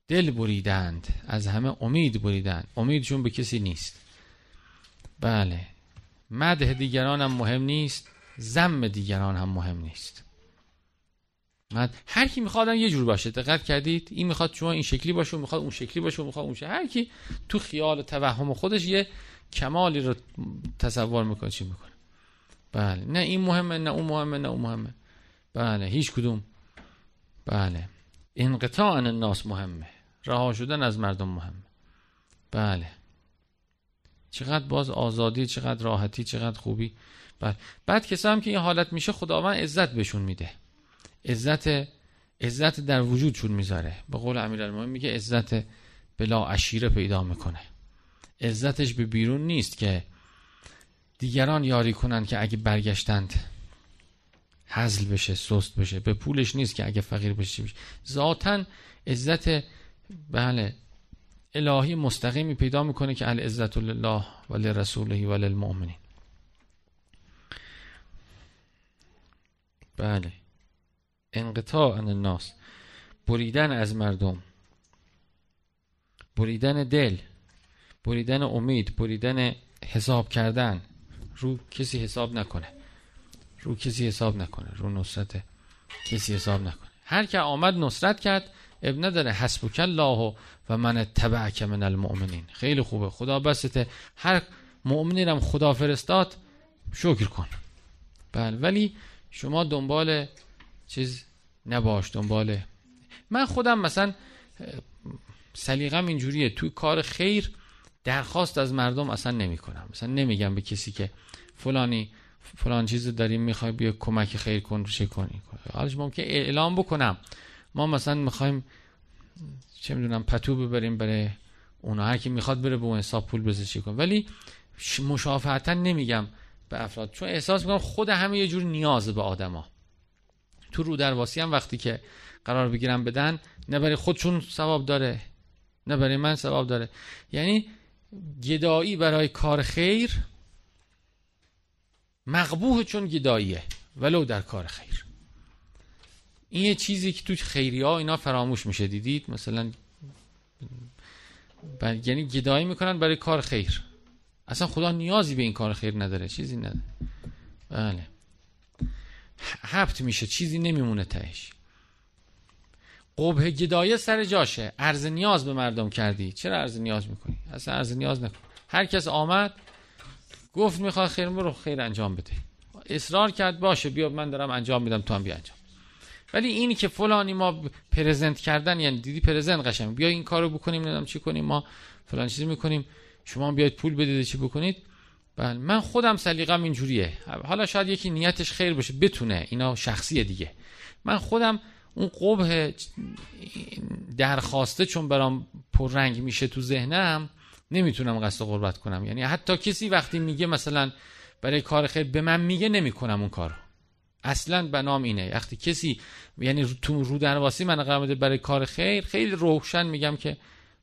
دل 0.08 0.32
بریدند 0.32 1.08
از 1.28 1.48
همه 1.48 1.76
امید 1.82 2.22
بریدند. 2.22 2.68
امیدشون 2.78 3.24
به 3.24 3.30
کسی 3.30 3.60
نیست. 3.60 4.02
بله. 5.20 5.60
مده 6.32 6.74
دیگران 6.74 7.22
هم 7.22 7.32
مهم 7.32 7.62
نیست 7.62 8.08
زم 8.38 8.88
دیگران 8.88 9.36
هم 9.36 9.50
مهم 9.50 9.82
نیست. 9.82 10.24
مد... 11.72 11.94
هر 12.08 12.28
کی 12.28 12.42
می‌خواد 12.42 12.68
یه 12.68 12.90
جور 12.90 13.06
باشه. 13.06 13.32
دقت 13.32 13.64
کردید؟ 13.64 14.08
این 14.12 14.28
می‌خواد 14.28 14.54
شما 14.54 14.72
این 14.72 14.82
شکلی 14.82 15.14
باشه 15.14 15.38
و 15.38 15.40
می‌خواد 15.40 15.62
اون 15.62 15.70
شکلی 15.70 16.04
باشه 16.04 16.22
و 16.22 16.26
می‌خواد 16.26 16.46
اون 16.46 16.54
شکلی. 16.54 16.70
هر 16.70 16.88
کی 16.88 17.12
تو 17.50 17.60
خیال 17.60 18.00
و 18.00 18.04
توهم 18.04 18.54
خودش 18.54 18.86
یه 18.86 19.08
کمالی 19.54 20.00
رو 20.00 20.16
تصور 20.80 21.24
می‌کنه 21.24 21.50
چی 21.50 21.64
می‌کنه؟ 21.64 21.89
بله. 22.72 23.06
نه 23.06 23.20
این 23.20 23.42
مهمه 23.42 23.78
نه 23.78 23.90
اون 23.90 24.06
مهمه 24.06 24.38
نه 24.38 24.48
اون 24.48 24.62
مهمه. 24.62 24.94
بله 25.54 25.86
هیچ 25.86 26.12
کدوم. 26.12 26.44
بله. 27.46 27.90
انقطاع 28.36 28.92
الناس 28.92 29.46
مهمه. 29.46 29.88
رها 30.26 30.54
شدن 30.54 30.84
از 30.84 31.00
مردم 31.00 31.28
مهمه. 31.28 31.64
بله. 32.52 32.88
چقدر 34.32 34.66
باز 34.66 34.90
آزادی 34.90 35.46
چقدر 35.46 35.84
راحتی 35.84 36.24
چقدر 36.24 36.60
خوبی. 36.60 36.94
بله. 37.40 37.56
بعد 37.86 38.08
کسا 38.08 38.32
هم 38.32 38.42
که 38.42 38.50
این 38.50 38.60
حالت 38.60 38.94
میشه 38.94 39.12
خداوند 39.12 39.58
عزت 39.58 39.92
بهشون 39.92 40.22
میده. 40.22 40.52
عزت 41.26 41.68
عزت 42.42 42.80
در 42.80 43.02
وجودشون 43.02 43.52
می‌ذاره. 43.52 43.96
به 44.10 44.18
قول 44.18 44.38
امیرالمومنین 44.38 44.90
میگه 44.90 45.16
عزت 45.16 45.64
بلا 46.18 46.46
عشیره 46.46 46.90
پیدا 46.90 47.24
می‌کنه. 47.24 47.60
عزتش 48.42 48.94
به 48.94 49.06
بیرون 49.06 49.42
نیست 49.42 49.78
که 49.78 50.04
دیگران 51.20 51.64
یاری 51.64 51.94
کنند 51.94 52.28
که 52.28 52.42
اگه 52.42 52.58
برگشتند 52.58 53.34
حزل 54.66 55.06
بشه 55.06 55.36
سست 55.36 55.76
بشه. 55.76 56.00
به 56.00 56.14
پولش 56.14 56.56
نیست 56.56 56.76
که 56.76 56.86
اگه 56.86 57.02
فقیر 57.02 57.34
بشه 57.34 57.64
بشه. 57.64 57.76
ذاتا 58.08 58.66
عزت 59.08 59.64
بله 60.30 60.76
الهی 61.54 61.96
مستقیمی 61.96 62.56
پیدا 62.56 62.84
می‌کنه 62.84 63.16
که 63.16 63.30
ال 63.30 63.40
عزت 63.40 63.78
الله 63.78 64.26
و 64.50 64.58
لرسوله 64.58 65.28
و 65.28 65.34
للمؤمنین. 65.34 65.96
بله. 69.98 70.32
انقطاع 71.34 71.98
عن 71.98 72.08
الناس. 72.08 72.52
بریدن 73.28 73.72
از 73.72 73.96
مردم. 73.96 74.44
بریدن 76.36 76.84
دل. 76.84 77.18
بریدن 78.04 78.42
امید. 78.42 78.96
بریدن 78.96 79.56
حساب 79.86 80.30
کردن. 80.30 80.82
رو 81.40 81.60
کسی 81.72 82.00
حساب 82.00 82.34
نکنه. 82.34 82.68
رو 83.62 83.76
کسی 83.76 84.08
حساب 84.08 84.38
نکنه. 84.38 84.70
رو 84.78 84.90
نصرت 84.90 85.44
کسی 86.06 86.34
حساب 86.34 86.62
نکنه. 86.62 86.90
هر 87.06 87.26
که 87.26 87.40
آمد 87.40 87.74
نصرت 87.74 88.20
کرد 88.20 88.50
اب 88.84 89.06
نداره 89.06 89.32
حسبک 89.32 89.80
الله 89.80 90.36
و 90.70 90.78
من 90.78 91.04
تبعک 91.04 91.64
من 91.64 91.84
المؤمنین. 91.84 92.44
خیلی 92.54 92.82
خوبه. 92.82 93.10
خدا 93.10 93.40
بسته. 93.40 93.88
هر 94.16 94.42
مؤمنی 94.86 95.24
هم 95.24 95.40
خدا 95.40 95.74
فرستاد 95.74 96.36
شکر 96.94 97.26
کن. 97.26 97.48
بله 98.32 98.58
ولی 98.58 98.96
شما 99.32 99.64
دنبال 99.64 100.26
چیز 100.88 101.26
نباش 101.66 102.16
دنبال 102.16 102.58
من 103.30 103.46
خودم 103.46 103.80
مثلا 103.80 104.14
سلیقم 105.54 106.06
اینجوریه. 106.06 106.50
توی 106.50 106.70
کار 106.70 107.02
خیر 107.02 107.52
درخواست 108.04 108.58
از 108.58 108.74
مردم 108.74 109.10
اصلا 109.10 109.32
نمی 109.32 109.58
کنم 109.58 109.88
مثلا 109.92 110.10
نمیگم 110.10 110.56
به 110.56 110.62
کسی 110.62 110.92
که 110.92 111.10
فلانی 111.56 112.12
فلان 112.58 112.86
چیز 112.86 113.16
داریم 113.16 113.42
می‌خوای 113.42 113.72
بیا 113.72 113.92
کمک 114.00 114.38
خیر 114.38 114.60
کن 114.60 114.84
چه 114.84 115.06
کنی؟ 115.06 115.42
حالش 115.74 115.98
ممکن 115.98 116.24
اعلام 116.24 116.76
بکنم. 116.76 117.18
ما 117.76 117.88
مثلا 117.88 118.14
می‌خوایم 118.14 118.64
چه 119.82 119.96
می‌دونم 119.96 120.24
پتو 120.24 120.56
ببریم 120.56 120.98
برای 120.98 121.30
اونا. 121.82 122.06
هر 122.06 122.18
کی 122.18 122.30
می‌خواد 122.30 122.62
بره 122.62 122.78
به 122.78 122.86
اون 122.86 122.98
حساب 123.00 123.28
پول 123.28 123.42
بزنه 123.42 123.66
چی 123.66 123.82
کن 123.82 123.96
ولی 123.96 124.28
مشافهتا 125.08 125.74
نمیگم 125.74 126.28
به 126.70 126.84
افراد. 126.84 127.12
چون 127.12 127.30
احساس 127.30 127.62
می‌کنم 127.62 127.78
خود 127.78 128.10
همه 128.10 128.38
یه 128.40 128.48
جور 128.48 128.64
نیاز 128.64 129.10
به 129.10 129.22
آدما. 129.22 129.68
تو 130.72 130.84
رو 130.84 130.96
درواسی 130.96 131.42
هم 131.42 131.52
وقتی 131.52 131.78
که 131.78 132.00
قرار 132.46 132.70
بگیرم 132.70 133.04
بدن 133.04 133.40
نه 133.70 133.80
برای 133.80 133.96
خودشون 133.96 134.40
ثواب 134.40 134.86
داره 134.86 135.22
نه 135.88 135.98
برای 135.98 136.18
من 136.18 136.36
ثواب 136.36 136.68
داره. 136.68 136.90
یعنی 137.32 137.68
گدایی 138.44 138.96
برای 138.96 139.28
کار 139.28 139.62
خیر 139.62 140.12
مقبوه 142.28 142.84
چون 142.84 143.08
گداییه 143.08 143.64
ولو 143.98 144.26
در 144.26 144.42
کار 144.42 144.68
خیر. 144.68 145.06
این 146.50 146.66
یه 146.66 146.76
چیزی 146.76 147.12
که 147.12 147.24
تو 147.24 147.44
خیری 147.46 147.82
ها 147.82 147.98
اینا 147.98 148.18
فراموش 148.18 148.66
میشه 148.66 148.88
دیدید؟ 148.88 149.32
مثلا 149.32 149.72
یعنی 151.82 152.26
گدایی 152.26 152.66
می‌کنن 152.66 153.00
برای 153.00 153.16
کار 153.16 153.42
خیر. 153.42 153.84
اصلا 154.48 154.68
خدا 154.68 154.92
نیازی 154.92 155.36
به 155.36 155.44
این 155.44 155.54
کار 155.54 155.74
خیر 155.74 156.04
نداره 156.04 156.28
چیزی 156.28 156.58
نداره. 156.58 156.82
بله. 157.70 158.08
حبت 159.62 160.02
میشه 160.02 160.28
چیزی 160.28 160.60
نمیمونه 160.60 161.06
تهش. 161.06 161.50
قبه 163.20 163.52
گدایه 163.52 163.98
سر 163.98 164.24
جاشه. 164.24 164.72
عرض 164.80 165.06
نیاز 165.06 165.46
به 165.46 165.54
مردم 165.54 165.90
کردی. 165.90 166.32
چرا 166.32 166.58
عرض 166.58 166.80
نیاز 166.80 167.10
می‌کنی؟ 167.10 167.36
اصلا 167.54 167.74
عرض 167.74 167.98
نیاز 167.98 168.24
نکن. 168.24 168.36
هر 168.68 168.86
کس 168.86 169.08
آمد 169.08 169.54
گفت 170.54 170.80
می‌خواد 170.80 171.10
خیر 171.10 171.30
برو 171.30 171.54
خیر 171.54 171.82
انجام 171.82 172.16
بده. 172.16 172.32
اصرار 172.90 173.32
کرد 173.32 173.60
باشه 173.60 173.90
بیا 173.90 174.10
من 174.10 174.30
دارم 174.30 174.50
انجام 174.50 174.84
میدم 174.84 175.02
تو 175.02 175.14
هم 175.14 175.24
بیا 175.24 175.36
انجام 175.36 175.58
ولی 176.34 176.48
اینی 176.48 176.76
که 176.76 176.88
فلانی 176.88 177.34
ما 177.34 177.62
پرزنت 177.92 178.40
کردن 178.40 178.80
یعنی 178.80 179.00
دیدی 179.02 179.20
پرزنت 179.20 179.68
قشنگ. 179.68 179.96
بیا 179.96 180.08
این 180.08 180.24
کارو 180.24 180.50
بکنیم 180.50 180.82
نمی‌دونم 180.82 181.06
چی 181.06 181.20
کنیم 181.20 181.46
ما 181.46 181.64
فلان 182.06 182.28
چیزی 182.28 182.46
می‌کنیم. 182.46 182.86
شما 183.26 183.52
بیاید 183.52 183.76
پول 183.76 183.96
بدید 183.96 184.24
چی 184.24 184.38
بکنید؟ 184.38 184.78
بله 185.36 185.54
من 185.54 185.80
خودم 185.80 186.18
سلیقم 186.18 186.64
اینجوریه. 186.64 187.14
حالا 187.46 187.66
شاید 187.66 187.88
یکی 187.88 188.10
نیتش 188.10 188.52
خیر 188.52 188.74
باشه 188.74 188.94
بتونه. 188.94 189.48
اینا 189.50 189.76
شخصیه 189.76 190.24
دیگه. 190.24 190.52
من 191.06 191.18
خودم 191.18 191.60
اون 191.94 192.08
قبه 192.22 192.76
درخواسته 194.18 194.86
چون 194.86 195.08
برام 195.08 195.48
پررنگ 195.74 196.22
میشه 196.22 196.48
تو 196.48 196.62
ذهنم 196.62 197.30
نمی‌تونم 197.72 198.20
قصد 198.20 198.46
قربت 198.46 198.78
کنم. 198.78 199.06
یعنی 199.06 199.24
حتی 199.24 199.58
کسی 199.58 199.90
وقتی 199.90 200.20
میگه 200.20 200.46
مثلا 200.46 200.92
برای 201.42 201.62
کار 201.62 201.88
خیر 201.88 202.04
به 202.04 202.22
من 202.22 202.42
میگه 202.42 202.70
نمی‌کنم 202.70 203.22
اون 203.22 203.30
کارو. 203.30 203.56
اصلا 204.24 204.68
به 204.68 204.82
نام 204.82 205.04
اینه. 205.04 205.32
وقتی 205.34 205.56
کسی 205.56 206.00
یعنی 206.38 206.78
تو 206.82 207.04
رو 207.04 207.18
درواسی 207.18 207.64
من 207.64 207.84
قرار 207.84 208.16
برای 208.16 208.38
کار 208.38 208.66
خیر 208.66 209.04
خیلی 209.04 209.32
روشن 209.32 209.88
میگم 209.88 210.18
که 210.18 210.38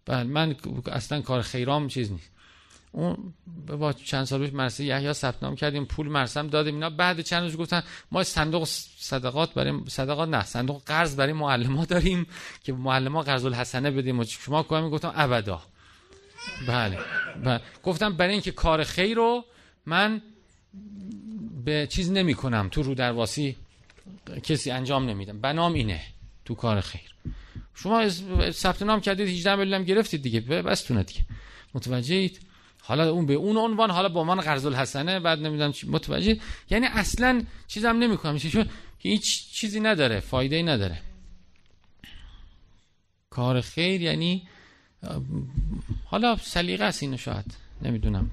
بله 0.05 0.25
من 0.25 0.57
اصلا 0.87 1.21
کار 1.21 1.43
خیرام 1.43 1.89
چیز 1.89 2.13
نیست. 2.13 2.31
اون 2.97 3.35
با 3.67 3.93
چند 3.93 4.25
سال 4.25 4.45
پیش 4.45 4.55
مرسه 4.55 4.85
یحیی 4.85 5.13
ثبت 5.13 5.43
نام 5.43 5.57
کردیم 5.57 5.85
پول 5.85 6.09
مرسم 6.09 6.47
دادیم 6.47 6.75
اینا 6.75 6.91
بعد 6.91 7.21
چند 7.21 7.43
روز 7.43 7.57
گفتن 7.57 7.83
ما 8.11 8.25
صندوق 8.25 8.69
صدقات 8.99 9.55
برای 9.55 9.81
صدقات 9.89 10.29
نه 10.29 10.45
صندوق 10.45 10.83
قرض 10.87 11.17
برای 11.17 11.33
معلما 11.33 11.85
داریم 11.85 12.27
که 12.65 12.73
معلما 12.73 13.23
قرض 13.23 13.45
الحسنه 13.45 13.91
بدیم. 13.91 14.19
و 14.19 14.25
شما 14.25 14.63
کاری 14.63 14.91
گفتم 14.91 15.13
ابدا. 15.17 15.63
بله, 16.69 16.99
بله. 17.45 17.61
گفتم 17.83 18.17
برای 18.17 18.33
اینکه 18.33 18.53
کار 18.53 18.85
خیر 18.85 19.17
رو 19.17 19.45
من 19.87 20.23
به 21.65 21.87
چیز 21.91 22.11
نمی 22.11 22.35
کنم 22.35 22.69
تو 22.69 22.83
رو 22.83 22.95
درواسی 22.95 23.57
کسی 24.43 24.71
انجام 24.71 25.09
نمیدم. 25.09 25.41
بنام 25.41 25.73
اینه 25.73 26.01
تو 26.45 26.55
کار 26.55 26.81
خیر. 26.81 27.15
شما 27.75 28.09
ثبت 28.51 28.83
نام 28.83 29.01
کردید 29.01 29.29
18 29.29 29.57
میلیون 29.57 29.83
گرفتید 29.83 30.23
دیگه 30.23 30.41
بستونه 30.41 31.03
دیگه. 31.03 31.21
متوجهید 31.75 32.46
حالا 32.87 33.11
اون 33.11 33.27
به 33.27 33.35
اون 33.35 33.57
عنوان 33.57 33.91
حالا 33.91 34.09
با 34.09 34.25
من 34.25 34.41
قرض 34.41 34.67
الحسنه 34.67 35.21
بعد 35.21 35.39
نمی‌دونم 35.39 35.73
چی 35.73 35.89
متوجه. 35.89 36.41
یعنی 36.71 36.87
اصلا 36.87 37.43
چیزم 37.69 37.97
نمی‌کنم 37.97 38.39
چون 38.39 38.69
هیچ 38.99 39.53
چیزی 39.53 39.81
نداره 39.81 40.21
فایده 40.21 40.57
ای 40.57 40.63
نداره. 40.63 40.99
کار 43.31 43.61
خیر 43.61 44.03
یعنی 44.03 44.49
حالا 46.05 46.37
سلیقه 46.37 46.85
است 46.85 47.03
اینو 47.03 47.17
شاید 47.17 47.55
نمی‌دونم. 47.83 48.31